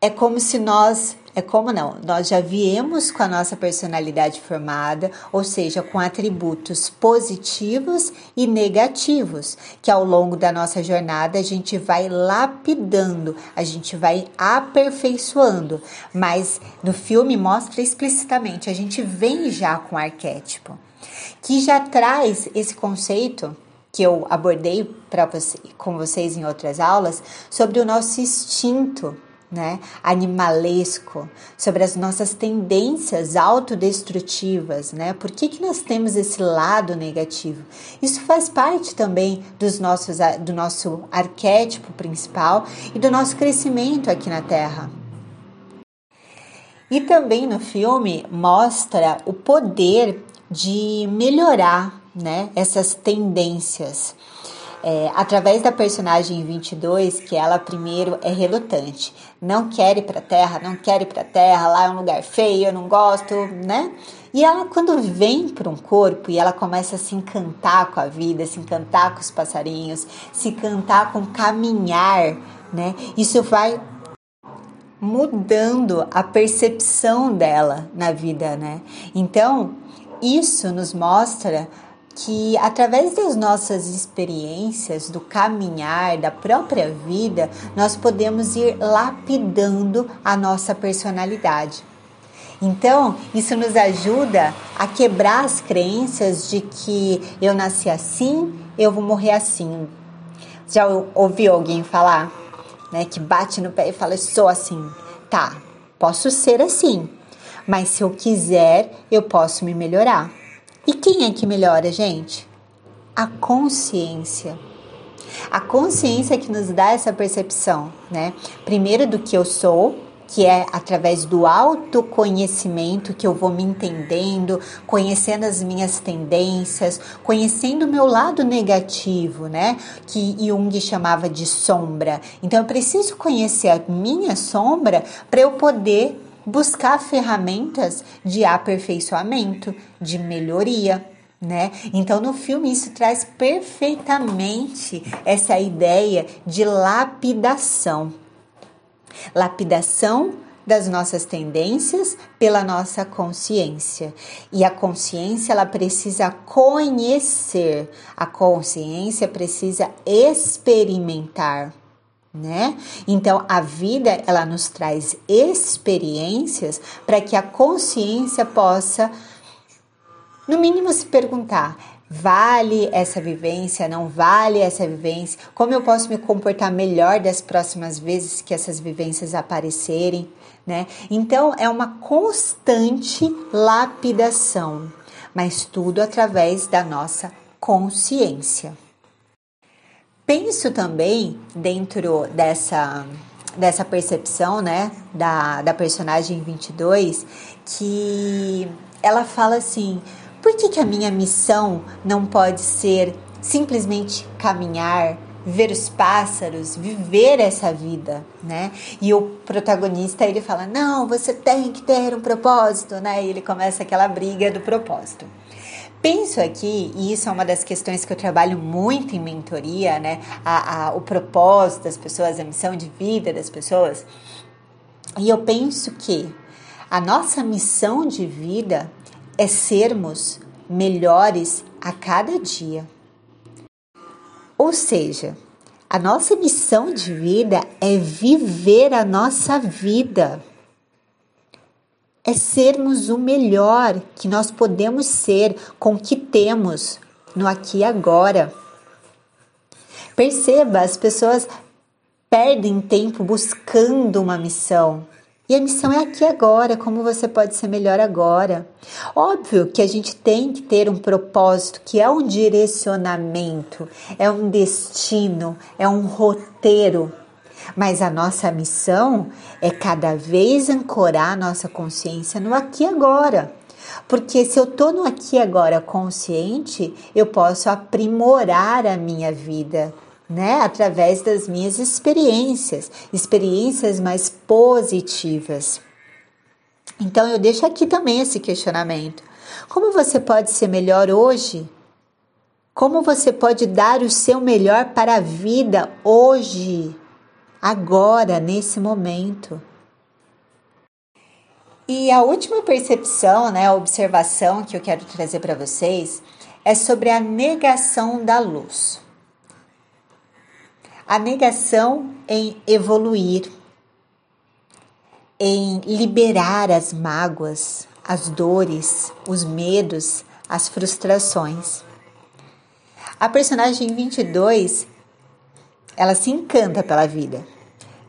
é 0.00 0.10
como 0.10 0.40
se 0.40 0.58
nós 0.58 1.16
é 1.36 1.42
como 1.42 1.70
não, 1.70 1.98
nós 2.02 2.28
já 2.28 2.40
viemos 2.40 3.10
com 3.10 3.22
a 3.22 3.28
nossa 3.28 3.54
personalidade 3.54 4.40
formada, 4.40 5.10
ou 5.30 5.44
seja, 5.44 5.82
com 5.82 5.98
atributos 6.00 6.88
positivos 6.88 8.10
e 8.34 8.46
negativos, 8.46 9.58
que 9.82 9.90
ao 9.90 10.02
longo 10.02 10.34
da 10.34 10.50
nossa 10.50 10.82
jornada 10.82 11.38
a 11.38 11.42
gente 11.42 11.76
vai 11.76 12.08
lapidando, 12.08 13.36
a 13.54 13.62
gente 13.62 13.96
vai 13.96 14.28
aperfeiçoando. 14.38 15.82
Mas 16.10 16.58
no 16.82 16.94
filme 16.94 17.36
mostra 17.36 17.82
explicitamente, 17.82 18.70
a 18.70 18.74
gente 18.74 19.02
vem 19.02 19.50
já 19.50 19.76
com 19.76 19.98
arquétipo, 19.98 20.78
que 21.42 21.60
já 21.60 21.80
traz 21.80 22.48
esse 22.54 22.74
conceito 22.74 23.54
que 23.92 24.02
eu 24.02 24.26
abordei 24.30 24.84
para 25.10 25.26
você, 25.26 25.58
com 25.76 25.98
vocês 25.98 26.34
em 26.34 26.46
outras 26.46 26.80
aulas 26.80 27.22
sobre 27.50 27.78
o 27.78 27.84
nosso 27.84 28.22
instinto 28.22 29.14
né, 29.50 29.78
animalesco, 30.02 31.28
sobre 31.56 31.84
as 31.84 31.94
nossas 31.94 32.34
tendências 32.34 33.36
autodestrutivas, 33.36 34.92
né? 34.92 35.12
Por 35.12 35.30
que, 35.30 35.48
que 35.48 35.62
nós 35.62 35.80
temos 35.80 36.16
esse 36.16 36.42
lado 36.42 36.96
negativo? 36.96 37.62
Isso 38.02 38.20
faz 38.22 38.48
parte 38.48 38.94
também 38.94 39.44
dos 39.58 39.78
nossos, 39.78 40.18
do 40.40 40.52
nosso 40.52 41.04
arquétipo 41.12 41.92
principal 41.92 42.66
e 42.94 42.98
do 42.98 43.10
nosso 43.10 43.36
crescimento 43.36 44.10
aqui 44.10 44.28
na 44.28 44.42
Terra. 44.42 44.90
E 46.90 47.00
também 47.00 47.46
no 47.46 47.58
filme 47.58 48.24
mostra 48.30 49.18
o 49.24 49.32
poder 49.32 50.24
de 50.50 51.08
melhorar 51.10 52.00
né, 52.14 52.50
essas 52.54 52.94
tendências 52.94 54.14
é, 54.82 55.10
através 55.14 55.62
da 55.62 55.72
personagem 55.72 56.44
22, 56.44 57.20
que 57.20 57.36
ela 57.36 57.58
primeiro 57.58 58.18
é 58.22 58.30
relutante, 58.30 59.14
não 59.40 59.68
quer 59.68 59.98
ir 59.98 60.02
para 60.02 60.20
Terra, 60.20 60.60
não 60.62 60.76
quer 60.76 61.02
ir 61.02 61.06
para 61.06 61.24
Terra, 61.24 61.68
lá 61.68 61.84
é 61.86 61.90
um 61.90 61.96
lugar 61.96 62.22
feio, 62.22 62.66
eu 62.66 62.72
não 62.72 62.88
gosto, 62.88 63.34
né? 63.34 63.90
E 64.32 64.44
ela, 64.44 64.66
quando 64.66 65.00
vem 65.00 65.48
para 65.48 65.68
um 65.68 65.76
corpo 65.76 66.30
e 66.30 66.38
ela 66.38 66.52
começa 66.52 66.96
a 66.96 66.98
se 66.98 67.14
encantar 67.14 67.90
com 67.90 68.00
a 68.00 68.06
vida, 68.06 68.44
se 68.44 68.60
encantar 68.60 69.14
com 69.14 69.20
os 69.20 69.30
passarinhos, 69.30 70.06
se 70.32 70.50
encantar 70.50 71.12
com 71.12 71.24
caminhar, 71.26 72.36
né? 72.72 72.94
Isso 73.16 73.42
vai 73.42 73.80
mudando 75.00 76.06
a 76.10 76.22
percepção 76.22 77.32
dela 77.32 77.88
na 77.94 78.12
vida, 78.12 78.56
né? 78.56 78.80
Então, 79.14 79.74
isso 80.20 80.72
nos 80.72 80.92
mostra 80.94 81.68
que 82.16 82.56
através 82.56 83.14
das 83.14 83.36
nossas 83.36 83.86
experiências, 83.88 85.10
do 85.10 85.20
caminhar, 85.20 86.16
da 86.16 86.30
própria 86.30 86.90
vida, 86.90 87.50
nós 87.76 87.94
podemos 87.94 88.56
ir 88.56 88.76
lapidando 88.78 90.10
a 90.24 90.34
nossa 90.34 90.74
personalidade. 90.74 91.84
Então, 92.60 93.16
isso 93.34 93.54
nos 93.54 93.76
ajuda 93.76 94.54
a 94.78 94.86
quebrar 94.86 95.44
as 95.44 95.60
crenças 95.60 96.48
de 96.48 96.62
que 96.62 97.22
eu 97.40 97.52
nasci 97.52 97.90
assim, 97.90 98.58
eu 98.78 98.90
vou 98.90 99.02
morrer 99.02 99.32
assim. 99.32 99.86
Já 100.66 100.86
ouviu 101.14 101.52
alguém 101.52 101.84
falar, 101.84 102.32
né, 102.90 103.04
que 103.04 103.20
bate 103.20 103.60
no 103.60 103.70
pé 103.70 103.90
e 103.90 103.92
fala: 103.92 104.16
"Sou 104.16 104.48
assim". 104.48 104.90
Tá, 105.28 105.54
posso 105.98 106.30
ser 106.30 106.62
assim, 106.62 107.10
mas 107.66 107.90
se 107.90 108.02
eu 108.02 108.10
quiser, 108.10 108.90
eu 109.10 109.20
posso 109.22 109.64
me 109.64 109.74
melhorar. 109.74 110.45
E 110.86 110.94
quem 110.94 111.24
é 111.24 111.32
que 111.32 111.44
melhora, 111.46 111.90
gente? 111.90 112.46
A 113.14 113.26
consciência. 113.26 114.56
A 115.50 115.60
consciência 115.60 116.38
que 116.38 116.50
nos 116.50 116.68
dá 116.68 116.92
essa 116.92 117.12
percepção, 117.12 117.92
né? 118.08 118.32
Primeiro 118.64 119.04
do 119.06 119.18
que 119.18 119.36
eu 119.36 119.44
sou, 119.44 119.96
que 120.28 120.44
é 120.44 120.64
através 120.72 121.24
do 121.24 121.46
autoconhecimento 121.46 123.14
que 123.14 123.26
eu 123.26 123.34
vou 123.34 123.50
me 123.50 123.62
entendendo, 123.62 124.60
conhecendo 124.86 125.44
as 125.44 125.62
minhas 125.62 125.98
tendências, 125.98 127.00
conhecendo 127.22 127.84
o 127.84 127.88
meu 127.88 128.06
lado 128.06 128.44
negativo, 128.44 129.48
né? 129.48 129.76
Que 130.06 130.36
Jung 130.38 130.80
chamava 130.80 131.28
de 131.28 131.46
sombra. 131.46 132.20
Então 132.42 132.60
eu 132.60 132.64
preciso 132.64 133.16
conhecer 133.16 133.70
a 133.70 133.80
minha 133.88 134.36
sombra 134.36 135.04
para 135.30 135.40
eu 135.40 135.52
poder 135.52 136.20
buscar 136.46 136.98
ferramentas 137.00 138.04
de 138.24 138.44
aperfeiçoamento, 138.44 139.74
de 140.00 140.18
melhoria, 140.18 141.04
né? 141.40 141.72
Então 141.92 142.20
no 142.20 142.32
filme 142.32 142.72
isso 142.72 142.92
traz 142.92 143.24
perfeitamente 143.24 145.02
essa 145.24 145.58
ideia 145.58 146.24
de 146.46 146.64
lapidação 146.64 148.12
lapidação 149.34 150.34
das 150.66 150.88
nossas 150.88 151.24
tendências 151.24 152.16
pela 152.38 152.64
nossa 152.64 153.04
consciência. 153.04 154.12
E 154.52 154.64
a 154.64 154.70
consciência 154.70 155.52
ela 155.52 155.64
precisa 155.64 156.30
conhecer, 156.30 157.88
a 158.16 158.26
consciência 158.26 159.28
precisa 159.28 159.90
experimentar, 160.04 161.72
né? 162.36 162.76
Então 163.06 163.44
a 163.48 163.60
vida 163.60 164.22
ela 164.26 164.44
nos 164.44 164.68
traz 164.68 165.16
experiências 165.28 166.80
para 167.06 167.20
que 167.20 167.34
a 167.34 167.42
consciência 167.42 168.44
possa 168.44 169.10
no 170.46 170.58
mínimo 170.58 170.92
se 170.92 171.06
perguntar: 171.06 171.76
Vale 172.08 172.88
essa 172.92 173.20
vivência? 173.20 173.88
Não 173.88 174.08
vale 174.08 174.60
essa 174.60 174.86
vivência? 174.86 175.40
Como 175.52 175.72
eu 175.74 175.82
posso 175.82 176.08
me 176.08 176.16
comportar 176.16 176.70
melhor 176.70 177.18
das 177.18 177.40
próximas 177.40 177.98
vezes 177.98 178.40
que 178.40 178.54
essas 178.54 178.78
vivências 178.78 179.34
aparecerem? 179.34 180.30
Né? 180.64 180.86
Então 181.10 181.52
é 181.58 181.68
uma 181.68 181.98
constante 181.98 183.24
lapidação, 183.52 184.90
mas 185.34 185.64
tudo 185.64 186.00
através 186.00 186.66
da 186.66 186.84
nossa 186.84 187.32
consciência. 187.58 188.85
Penso 190.26 190.72
também 190.72 191.38
dentro 191.54 192.26
dessa 192.34 193.06
dessa 193.56 193.84
percepção, 193.84 194.60
né, 194.60 194.90
da, 195.14 195.62
da 195.62 195.72
personagem 195.72 196.42
22, 196.42 197.24
que 197.64 198.68
ela 199.00 199.24
fala 199.24 199.56
assim: 199.56 200.02
por 200.42 200.56
que, 200.56 200.68
que 200.68 200.80
a 200.80 200.84
minha 200.84 201.12
missão 201.12 201.82
não 202.04 202.26
pode 202.26 202.60
ser 202.60 203.14
simplesmente 203.40 204.26
caminhar, 204.36 205.16
ver 205.46 205.70
os 205.70 205.88
pássaros, 205.88 206.76
viver 206.76 207.38
essa 207.38 207.72
vida, 207.72 208.26
né? 208.42 208.72
E 209.00 209.14
o 209.14 209.22
protagonista 209.46 210.24
ele 210.24 210.40
fala: 210.40 210.66
"Não, 210.66 211.06
você 211.06 211.32
tem 211.32 211.72
que 211.72 211.82
ter 211.82 212.14
um 212.14 212.20
propósito", 212.20 212.96
né? 212.96 213.24
E 213.24 213.30
ele 213.30 213.40
começa 213.40 213.84
aquela 213.84 214.08
briga 214.08 214.50
do 214.50 214.60
propósito. 214.60 215.24
Penso 216.08 216.40
aqui, 216.40 216.92
e 216.94 217.12
isso 217.12 217.28
é 217.28 217.32
uma 217.32 217.44
das 217.44 217.64
questões 217.64 218.04
que 218.04 218.12
eu 218.12 218.16
trabalho 218.16 218.56
muito 218.56 219.16
em 219.16 219.18
mentoria, 219.18 219.98
né? 219.98 220.20
A, 220.44 220.86
a, 220.86 220.94
o 220.94 221.00
propósito 221.00 221.82
das 221.82 221.96
pessoas, 221.96 222.38
a 222.38 222.44
missão 222.44 222.76
de 222.76 222.88
vida 222.96 223.32
das 223.32 223.50
pessoas. 223.50 224.06
E 225.18 225.28
eu 225.28 225.38
penso 225.38 225.90
que 225.94 226.32
a 226.88 227.00
nossa 227.00 227.42
missão 227.42 228.06
de 228.06 228.24
vida 228.24 228.88
é 229.36 229.48
sermos 229.48 230.38
melhores 230.70 231.64
a 231.80 231.90
cada 231.90 232.38
dia. 232.38 232.86
Ou 234.56 234.72
seja, 234.72 235.36
a 235.90 235.98
nossa 235.98 236.36
missão 236.36 236.94
de 236.94 237.12
vida 237.12 237.60
é 237.80 237.96
viver 237.96 238.94
a 238.94 239.04
nossa 239.04 239.58
vida. 239.58 240.40
É 242.26 242.34
sermos 242.34 243.08
o 243.08 243.16
melhor 243.16 244.00
que 244.16 244.26
nós 244.26 244.50
podemos 244.50 245.06
ser 245.06 245.56
com 245.78 245.94
o 245.94 245.98
que 245.98 246.16
temos 246.16 246.98
no 247.34 247.46
aqui 247.46 247.78
e 247.78 247.84
agora. 247.84 248.52
Perceba, 250.16 250.80
as 250.80 250.96
pessoas 250.96 251.46
perdem 252.28 252.80
tempo 252.80 253.22
buscando 253.22 254.20
uma 254.20 254.36
missão 254.36 255.06
e 255.48 255.54
a 255.54 255.60
missão 255.60 255.92
é 255.92 256.02
aqui 256.02 256.24
agora, 256.24 256.76
como 256.76 257.04
você 257.04 257.28
pode 257.28 257.54
ser 257.54 257.68
melhor 257.68 258.00
agora. 258.00 258.66
Óbvio 259.14 259.68
que 259.68 259.80
a 259.80 259.86
gente 259.86 260.16
tem 260.16 260.52
que 260.52 260.60
ter 260.60 260.90
um 260.90 260.96
propósito, 260.96 261.82
que 261.84 262.00
é 262.00 262.10
um 262.10 262.20
direcionamento, 262.20 263.88
é 264.18 264.28
um 264.28 264.50
destino, 264.50 265.56
é 265.78 265.86
um 265.86 266.00
roteiro. 266.00 267.12
Mas 267.76 268.02
a 268.02 268.10
nossa 268.10 268.50
missão 268.50 269.28
é 269.60 269.70
cada 269.70 270.16
vez 270.16 270.68
ancorar 270.70 271.32
a 271.32 271.36
nossa 271.36 271.68
consciência 271.68 272.40
no 272.40 272.54
aqui 272.54 272.84
e 272.84 272.86
agora. 272.86 273.52
Porque 274.08 274.44
se 274.44 274.58
eu 274.58 274.64
estou 274.64 274.92
no 274.92 275.04
aqui 275.04 275.36
e 275.36 275.40
agora 275.40 275.80
consciente, 275.80 276.94
eu 277.14 277.26
posso 277.26 277.68
aprimorar 277.68 278.86
a 278.86 278.96
minha 278.96 279.32
vida, 279.32 279.92
né, 280.28 280.60
através 280.60 281.22
das 281.22 281.48
minhas 281.48 281.78
experiências, 281.78 282.90
experiências 283.12 284.00
mais 284.00 284.28
positivas. 284.28 285.80
Então 287.00 287.28
eu 287.28 287.38
deixo 287.38 287.66
aqui 287.66 287.86
também 287.86 288.20
esse 288.20 288.40
questionamento. 288.40 289.22
Como 289.68 289.92
você 289.92 290.18
pode 290.18 290.50
ser 290.50 290.68
melhor 290.68 291.10
hoje? 291.10 291.68
Como 292.74 293.02
você 293.02 293.32
pode 293.32 293.66
dar 293.66 294.02
o 294.02 294.10
seu 294.10 294.40
melhor 294.40 294.86
para 294.86 295.16
a 295.16 295.20
vida 295.20 295.90
hoje, 296.04 296.94
agora, 297.70 298.38
nesse 298.38 298.78
momento? 298.78 299.60
E 301.88 302.10
a 302.10 302.22
última 302.22 302.62
percepção, 302.62 303.50
né, 303.50 303.66
a 303.66 303.74
observação 303.74 304.64
que 304.64 304.76
eu 304.76 304.80
quero 304.80 305.04
trazer 305.04 305.40
para 305.40 305.54
vocês 305.54 306.22
é 306.64 306.74
sobre 306.74 307.10
a 307.10 307.20
negação 307.20 308.24
da 308.24 308.38
luz 308.38 309.00
a 311.06 311.20
negação 311.20 312.14
em 312.26 312.60
evoluir, 312.66 313.50
em 315.38 315.78
liberar 315.80 316.70
as 316.70 316.92
mágoas, 316.92 317.86
as 318.02 318.28
dores, 318.28 319.12
os 319.28 319.44
medos, 319.44 320.24
as 320.48 320.66
frustrações. 320.66 321.84
A 323.20 323.28
personagem 323.28 323.94
22, 323.94 324.86
ela 325.96 326.14
se 326.14 326.30
encanta 326.30 326.82
pela 326.82 327.06
vida. 327.06 327.46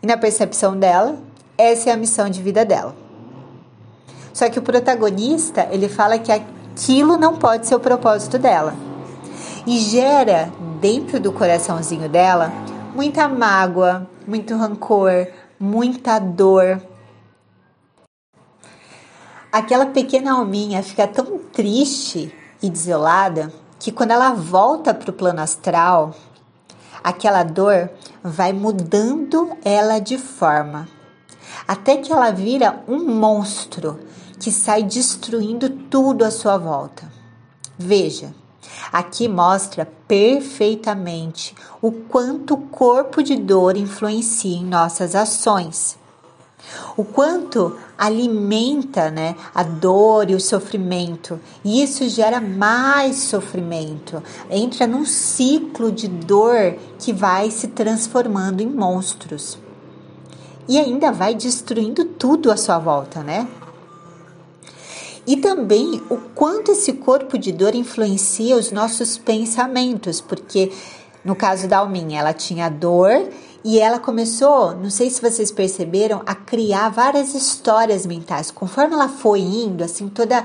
Na 0.07 0.15
percepção 0.15 0.79
dela, 0.79 1.17
essa 1.57 1.89
é 1.89 1.91
a 1.91 1.97
missão 1.97 2.29
de 2.29 2.41
vida 2.41 2.63
dela. 2.63 2.95
Só 4.33 4.49
que 4.49 4.57
o 4.57 4.61
protagonista, 4.61 5.67
ele 5.69 5.89
fala 5.89 6.17
que 6.17 6.31
aquilo 6.31 7.17
não 7.17 7.35
pode 7.35 7.67
ser 7.67 7.75
o 7.75 7.79
propósito 7.81 8.39
dela. 8.39 8.73
E 9.65 9.77
gera 9.79 10.49
dentro 10.79 11.19
do 11.19 11.33
coraçãozinho 11.33 12.07
dela 12.07 12.53
muita 12.95 13.27
mágoa, 13.27 14.09
muito 14.25 14.55
rancor, 14.55 15.27
muita 15.59 16.19
dor. 16.19 16.81
Aquela 19.51 19.87
pequena 19.87 20.35
alminha 20.35 20.81
fica 20.81 21.05
tão 21.05 21.37
triste 21.51 22.33
e 22.63 22.69
desolada 22.69 23.51
que 23.77 23.91
quando 23.91 24.11
ela 24.11 24.31
volta 24.31 24.93
para 24.93 25.09
o 25.09 25.13
plano 25.13 25.41
astral, 25.41 26.15
aquela 27.07 27.43
dor 27.43 27.89
vai 28.21 28.51
mudando 28.51 29.55
ela 29.63 29.99
de 29.99 30.17
forma, 30.17 30.87
até 31.67 31.97
que 31.97 32.11
ela 32.11 32.31
vira 32.31 32.83
um 32.87 33.03
monstro 33.05 33.99
que 34.39 34.51
sai 34.51 34.83
destruindo 34.83 35.69
tudo 35.69 36.25
à 36.25 36.31
sua 36.31 36.57
volta. 36.57 37.09
Veja, 37.77 38.33
Aqui 38.91 39.27
mostra 39.27 39.87
perfeitamente 40.07 41.55
o 41.81 41.91
quanto 41.91 42.53
o 42.53 42.61
corpo 42.67 43.23
de 43.23 43.35
dor 43.35 43.75
influencia 43.75 44.57
em 44.57 44.65
nossas 44.65 45.15
ações. 45.15 45.97
O 46.95 47.03
quanto 47.03 47.77
alimenta 47.97 49.09
né, 49.09 49.35
a 49.53 49.63
dor 49.63 50.29
e 50.29 50.35
o 50.35 50.39
sofrimento, 50.39 51.39
e 51.63 51.81
isso 51.81 52.07
gera 52.09 52.41
mais 52.41 53.17
sofrimento, 53.17 54.21
entra 54.49 54.87
num 54.87 55.05
ciclo 55.05 55.91
de 55.91 56.07
dor 56.07 56.75
que 56.99 57.13
vai 57.13 57.51
se 57.51 57.67
transformando 57.69 58.61
em 58.61 58.67
monstros. 58.67 59.57
E 60.67 60.77
ainda 60.77 61.11
vai 61.11 61.33
destruindo 61.33 62.03
tudo 62.03 62.51
à 62.51 62.57
sua 62.57 62.77
volta, 62.77 63.23
né? 63.23 63.47
E 65.25 65.37
também 65.37 66.01
o 66.09 66.17
quanto 66.33 66.71
esse 66.71 66.93
corpo 66.93 67.37
de 67.37 67.51
dor 67.51 67.75
influencia 67.75 68.55
os 68.55 68.71
nossos 68.71 69.17
pensamentos, 69.17 70.21
porque 70.21 70.71
no 71.23 71.35
caso 71.35 71.67
da 71.67 71.79
Alminha, 71.79 72.21
ela 72.21 72.33
tinha 72.33 72.69
dor 72.69 73.27
e 73.67 73.81
ela 73.81 73.99
começou, 73.99 74.73
não 74.73 74.89
sei 74.89 75.09
se 75.09 75.21
vocês 75.21 75.51
perceberam, 75.51 76.21
a 76.25 76.33
criar 76.33 76.87
várias 76.87 77.35
histórias 77.35 78.05
mentais. 78.05 78.49
Conforme 78.49 78.93
ela 78.93 79.09
foi 79.09 79.41
indo, 79.41 79.83
assim, 79.83 80.07
toda 80.07 80.41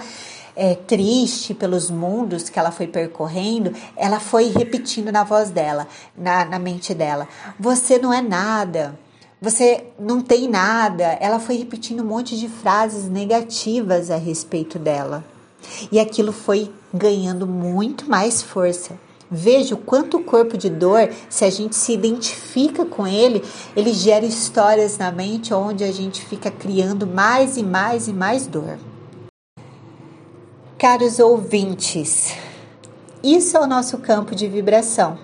é, 0.56 0.74
triste 0.74 1.54
pelos 1.54 1.88
mundos 1.88 2.48
que 2.48 2.58
ela 2.58 2.72
foi 2.72 2.88
percorrendo, 2.88 3.72
ela 3.96 4.18
foi 4.18 4.48
repetindo 4.48 5.12
na 5.12 5.22
voz 5.22 5.50
dela, 5.50 5.86
na, 6.18 6.44
na 6.44 6.58
mente 6.58 6.92
dela: 6.94 7.28
Você 7.60 7.96
não 7.96 8.12
é 8.12 8.20
nada, 8.20 8.98
você 9.40 9.84
não 10.00 10.20
tem 10.20 10.48
nada. 10.48 11.16
Ela 11.20 11.38
foi 11.38 11.54
repetindo 11.54 12.02
um 12.02 12.06
monte 12.06 12.36
de 12.36 12.48
frases 12.48 13.08
negativas 13.08 14.10
a 14.10 14.16
respeito 14.16 14.80
dela. 14.80 15.24
E 15.92 16.00
aquilo 16.00 16.32
foi 16.32 16.72
ganhando 16.92 17.46
muito 17.46 18.10
mais 18.10 18.42
força. 18.42 18.98
Veja 19.34 19.74
o 19.74 19.78
quanto 19.78 20.18
o 20.18 20.22
corpo 20.22 20.58
de 20.58 20.68
dor, 20.68 21.08
se 21.30 21.42
a 21.42 21.48
gente 21.48 21.74
se 21.74 21.94
identifica 21.94 22.84
com 22.84 23.06
ele, 23.06 23.42
ele 23.74 23.90
gera 23.94 24.26
histórias 24.26 24.98
na 24.98 25.10
mente 25.10 25.54
onde 25.54 25.82
a 25.82 25.90
gente 25.90 26.22
fica 26.22 26.50
criando 26.50 27.06
mais 27.06 27.56
e 27.56 27.62
mais 27.62 28.08
e 28.08 28.12
mais 28.12 28.46
dor. 28.46 28.78
Caros 30.76 31.18
ouvintes, 31.18 32.34
isso 33.22 33.56
é 33.56 33.60
o 33.60 33.66
nosso 33.66 33.96
campo 33.96 34.34
de 34.34 34.46
vibração. 34.46 35.18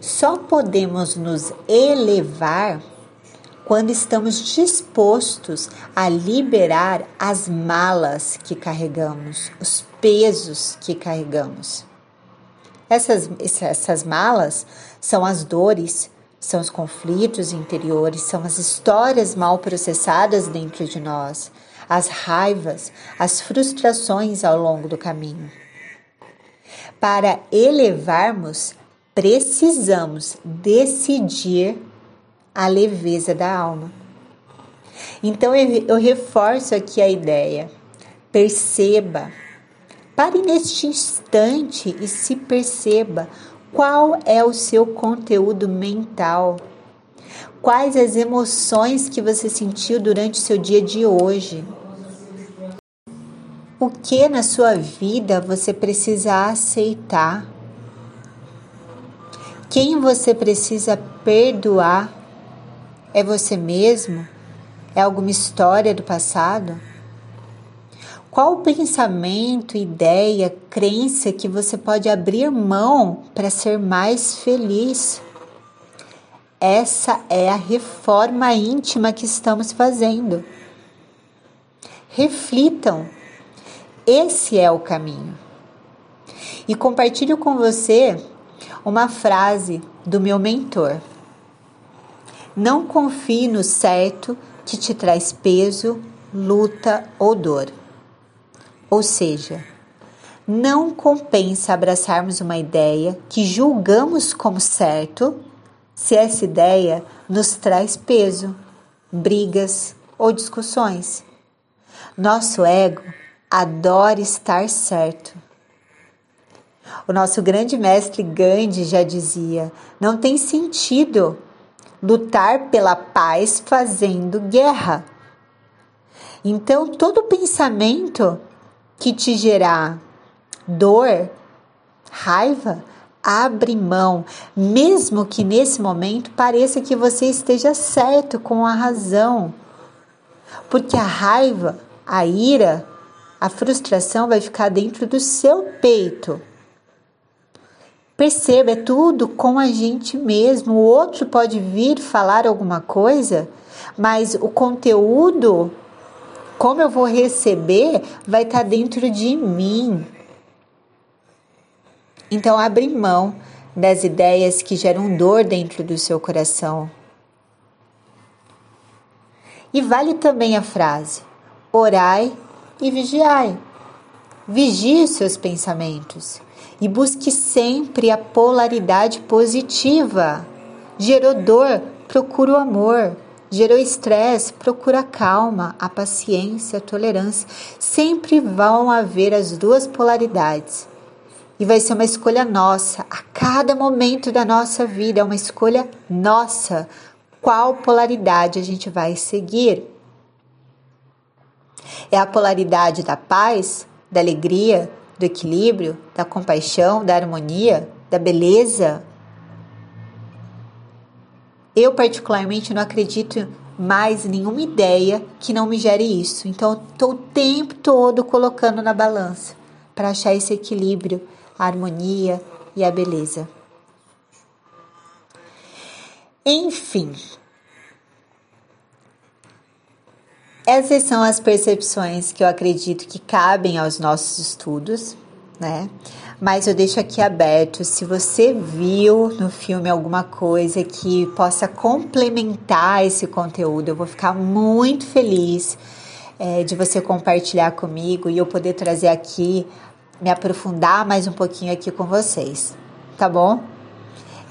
Só 0.00 0.38
podemos 0.38 1.14
nos 1.14 1.52
elevar 1.68 2.82
quando 3.64 3.90
estamos 3.90 4.54
dispostos 4.56 5.70
a 5.94 6.08
liberar 6.08 7.06
as 7.16 7.48
malas 7.48 8.36
que 8.42 8.56
carregamos, 8.56 9.52
os 9.60 9.84
pesos 10.00 10.76
que 10.80 10.96
carregamos. 10.96 11.86
Essas, 12.88 13.28
essas 13.60 14.02
malas 14.02 14.66
são 15.00 15.24
as 15.24 15.44
dores, 15.44 16.10
são 16.40 16.60
os 16.60 16.70
conflitos 16.70 17.52
interiores, 17.52 18.22
são 18.22 18.42
as 18.44 18.58
histórias 18.58 19.34
mal 19.34 19.58
processadas 19.58 20.46
dentro 20.46 20.86
de 20.86 21.00
nós, 21.00 21.50
as 21.88 22.08
raivas, 22.08 22.92
as 23.18 23.40
frustrações 23.40 24.44
ao 24.44 24.58
longo 24.58 24.88
do 24.88 24.96
caminho. 24.96 25.50
Para 27.00 27.40
elevarmos, 27.52 28.74
precisamos 29.14 30.36
decidir 30.44 31.76
a 32.54 32.68
leveza 32.68 33.34
da 33.34 33.52
alma. 33.52 33.92
Então 35.22 35.54
eu, 35.54 35.84
eu 35.88 35.96
reforço 35.96 36.74
aqui 36.74 37.00
a 37.00 37.08
ideia. 37.08 37.70
Perceba, 38.30 39.30
pare 40.18 40.42
neste 40.42 40.88
instante 40.88 41.94
e 42.00 42.08
se 42.08 42.34
perceba 42.34 43.28
qual 43.72 44.18
é 44.24 44.42
o 44.42 44.52
seu 44.52 44.84
conteúdo 44.84 45.68
mental. 45.68 46.56
Quais 47.62 47.94
as 47.94 48.16
emoções 48.16 49.08
que 49.08 49.22
você 49.22 49.48
sentiu 49.48 50.00
durante 50.00 50.34
o 50.34 50.42
seu 50.42 50.58
dia 50.58 50.82
de 50.82 51.06
hoje? 51.06 51.64
O 53.78 53.88
que 53.88 54.28
na 54.28 54.42
sua 54.42 54.74
vida 54.74 55.40
você 55.40 55.72
precisa 55.72 56.46
aceitar? 56.46 57.46
Quem 59.70 60.00
você 60.00 60.34
precisa 60.34 60.96
perdoar 61.22 62.12
é 63.14 63.22
você 63.22 63.56
mesmo? 63.56 64.26
É 64.96 65.00
alguma 65.00 65.30
história 65.30 65.94
do 65.94 66.02
passado? 66.02 66.87
Qual 68.30 68.58
pensamento, 68.58 69.76
ideia, 69.76 70.54
crença 70.68 71.32
que 71.32 71.48
você 71.48 71.78
pode 71.78 72.10
abrir 72.10 72.50
mão 72.50 73.24
para 73.34 73.48
ser 73.48 73.78
mais 73.78 74.36
feliz? 74.36 75.22
Essa 76.60 77.20
é 77.30 77.48
a 77.48 77.56
reforma 77.56 78.52
íntima 78.52 79.14
que 79.14 79.24
estamos 79.24 79.72
fazendo. 79.72 80.44
Reflitam. 82.10 83.06
Esse 84.06 84.58
é 84.58 84.70
o 84.70 84.78
caminho. 84.78 85.36
E 86.66 86.74
compartilho 86.74 87.38
com 87.38 87.56
você 87.56 88.22
uma 88.84 89.08
frase 89.08 89.80
do 90.04 90.20
meu 90.20 90.38
mentor. 90.38 91.00
Não 92.54 92.84
confie 92.84 93.48
no 93.48 93.64
certo 93.64 94.36
que 94.66 94.76
te 94.76 94.92
traz 94.92 95.32
peso, 95.32 95.98
luta 96.34 97.08
ou 97.18 97.34
dor. 97.34 97.77
Ou 98.90 99.02
seja, 99.02 99.62
não 100.46 100.90
compensa 100.90 101.74
abraçarmos 101.74 102.40
uma 102.40 102.56
ideia 102.56 103.18
que 103.28 103.44
julgamos 103.44 104.32
como 104.32 104.58
certo 104.58 105.38
se 105.94 106.14
essa 106.14 106.44
ideia 106.44 107.04
nos 107.28 107.56
traz 107.56 107.96
peso, 107.96 108.56
brigas 109.12 109.94
ou 110.16 110.32
discussões. 110.32 111.22
Nosso 112.16 112.64
ego 112.64 113.02
adora 113.50 114.20
estar 114.20 114.68
certo. 114.68 115.34
O 117.06 117.12
nosso 117.12 117.42
grande 117.42 117.76
mestre 117.76 118.22
Gandhi 118.22 118.84
já 118.84 119.02
dizia: 119.02 119.70
não 120.00 120.16
tem 120.16 120.38
sentido 120.38 121.36
lutar 122.02 122.70
pela 122.70 122.96
paz 122.96 123.62
fazendo 123.64 124.40
guerra. 124.40 125.04
Então, 126.44 126.86
todo 126.86 127.24
pensamento 127.24 128.40
que 128.98 129.12
te 129.12 129.36
gerar 129.36 129.98
dor, 130.66 131.30
raiva, 132.10 132.84
abre 133.22 133.76
mão, 133.76 134.24
mesmo 134.56 135.24
que 135.24 135.44
nesse 135.44 135.80
momento 135.80 136.30
pareça 136.30 136.80
que 136.80 136.96
você 136.96 137.26
esteja 137.26 137.74
certo 137.74 138.38
com 138.38 138.66
a 138.66 138.72
razão. 138.72 139.52
Porque 140.68 140.96
a 140.96 141.02
raiva, 141.02 141.78
a 142.06 142.26
ira, 142.26 142.86
a 143.40 143.48
frustração 143.48 144.28
vai 144.28 144.40
ficar 144.40 144.68
dentro 144.68 145.06
do 145.06 145.20
seu 145.20 145.64
peito. 145.80 146.40
Perceba, 148.16 148.72
é 148.72 148.76
tudo 148.76 149.28
com 149.28 149.58
a 149.58 149.66
gente 149.66 150.16
mesmo. 150.16 150.74
O 150.74 150.84
outro 150.84 151.24
pode 151.26 151.60
vir 151.60 152.00
falar 152.00 152.46
alguma 152.46 152.80
coisa, 152.80 153.48
mas 153.96 154.34
o 154.34 154.48
conteúdo, 154.48 155.70
como 156.58 156.82
eu 156.82 156.90
vou 156.90 157.04
receber, 157.04 158.02
vai 158.26 158.42
estar 158.42 158.64
dentro 158.64 159.08
de 159.08 159.36
mim. 159.36 160.04
Então, 162.30 162.58
abre 162.58 162.88
mão 162.88 163.34
das 163.74 164.02
ideias 164.02 164.60
que 164.60 164.76
geram 164.76 165.16
dor 165.16 165.44
dentro 165.44 165.84
do 165.84 165.96
seu 165.96 166.18
coração. 166.18 166.90
E 169.72 169.80
vale 169.80 170.14
também 170.14 170.56
a 170.56 170.62
frase: 170.62 171.22
orai 171.72 172.32
e 172.80 172.90
vigiai. 172.90 173.56
Vigie 174.46 175.06
seus 175.06 175.36
pensamentos 175.36 176.40
e 176.80 176.88
busque 176.88 177.30
sempre 177.30 178.10
a 178.10 178.16
polaridade 178.16 179.20
positiva. 179.20 180.46
Gerou 180.98 181.34
dor, 181.34 181.82
procura 182.08 182.52
o 182.52 182.56
amor. 182.56 183.16
Gerou 183.50 183.78
estresse, 183.78 184.52
procura 184.52 185.02
calma, 185.02 185.74
a 185.78 185.88
paciência, 185.88 186.78
a 186.78 186.82
tolerância. 186.82 187.48
Sempre 187.78 188.40
vão 188.40 188.90
haver 188.90 189.32
as 189.32 189.56
duas 189.56 189.86
polaridades. 189.86 190.86
E 191.58 191.64
vai 191.64 191.80
ser 191.80 191.94
uma 191.94 192.04
escolha 192.04 192.44
nossa, 192.44 193.06
a 193.10 193.22
cada 193.32 193.74
momento 193.74 194.30
da 194.30 194.44
nossa 194.44 194.86
vida, 194.86 195.20
é 195.20 195.24
uma 195.24 195.34
escolha 195.34 195.88
nossa. 196.08 196.88
Qual 197.40 197.74
polaridade 197.76 198.58
a 198.58 198.62
gente 198.62 198.90
vai 198.90 199.16
seguir? 199.16 199.82
É 202.12 202.18
a 202.18 202.26
polaridade 202.26 203.02
da 203.02 203.16
paz, 203.16 203.86
da 204.10 204.20
alegria, 204.20 204.90
do 205.18 205.24
equilíbrio, 205.24 205.98
da 206.14 206.24
compaixão, 206.24 207.04
da 207.04 207.16
harmonia, 207.16 207.88
da 208.10 208.18
beleza. 208.18 209.02
Eu, 211.78 211.94
particularmente, 211.94 212.74
não 212.74 212.82
acredito 212.82 213.46
mais 213.78 214.26
em 214.26 214.30
nenhuma 214.30 214.60
ideia 214.60 215.24
que 215.38 215.52
não 215.52 215.64
me 215.64 215.78
gere 215.78 216.02
isso. 216.02 216.48
Então, 216.48 216.82
estou 216.90 217.12
o 217.12 217.18
tempo 217.18 217.72
todo 217.76 218.24
colocando 218.24 218.82
na 218.82 218.92
balança 218.92 219.54
para 219.94 220.10
achar 220.10 220.34
esse 220.34 220.52
equilíbrio, 220.52 221.20
a 221.56 221.66
harmonia 221.66 222.42
e 222.74 222.82
a 222.82 222.90
beleza. 222.90 223.48
Enfim, 226.44 227.12
Essas 230.66 231.04
são 231.04 231.22
as 231.22 231.40
percepções 231.40 232.30
que 232.30 232.44
eu 232.44 232.46
acredito 232.46 233.08
que 233.08 233.18
cabem 233.18 233.78
aos 233.78 233.98
nossos 233.98 234.38
estudos, 234.38 235.16
né? 235.58 235.88
Mas 236.40 236.68
eu 236.68 236.74
deixo 236.74 237.00
aqui 237.00 237.20
aberto 237.20 237.82
se 237.82 238.04
você 238.04 238.52
viu 238.52 239.28
no 239.40 239.50
filme 239.50 239.90
alguma 239.90 240.22
coisa 240.22 240.84
que 240.84 241.26
possa 241.34 241.66
complementar 241.66 243.04
esse 243.04 243.26
conteúdo, 243.26 243.88
eu 243.88 243.96
vou 243.96 244.06
ficar 244.06 244.32
muito 244.34 245.04
feliz 245.04 245.76
é, 246.38 246.62
de 246.62 246.76
você 246.76 247.00
compartilhar 247.00 247.72
comigo 247.72 248.30
e 248.30 248.38
eu 248.38 248.46
poder 248.46 248.74
trazer 248.74 249.08
aqui, 249.08 249.66
me 250.20 250.30
aprofundar 250.30 251.04
mais 251.04 251.26
um 251.26 251.32
pouquinho 251.32 251.72
aqui 251.72 251.90
com 251.90 252.04
vocês, 252.04 252.72
tá 253.16 253.28
bom? 253.28 253.60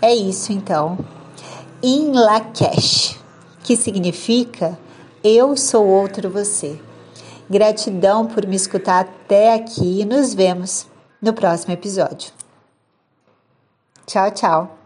É 0.01 0.13
isso 0.13 0.51
então. 0.51 0.97
In 1.81 2.11
Lakesh, 2.11 3.17
que 3.63 3.77
significa 3.77 4.77
eu 5.23 5.55
sou 5.55 5.87
outro 5.87 6.29
você. 6.29 6.77
Gratidão 7.49 8.25
por 8.25 8.45
me 8.45 8.57
escutar 8.57 8.99
até 8.99 9.53
aqui 9.53 10.01
e 10.01 10.05
nos 10.05 10.33
vemos 10.33 10.85
no 11.21 11.33
próximo 11.33 11.73
episódio. 11.73 12.31
Tchau, 14.05 14.31
tchau. 14.31 14.76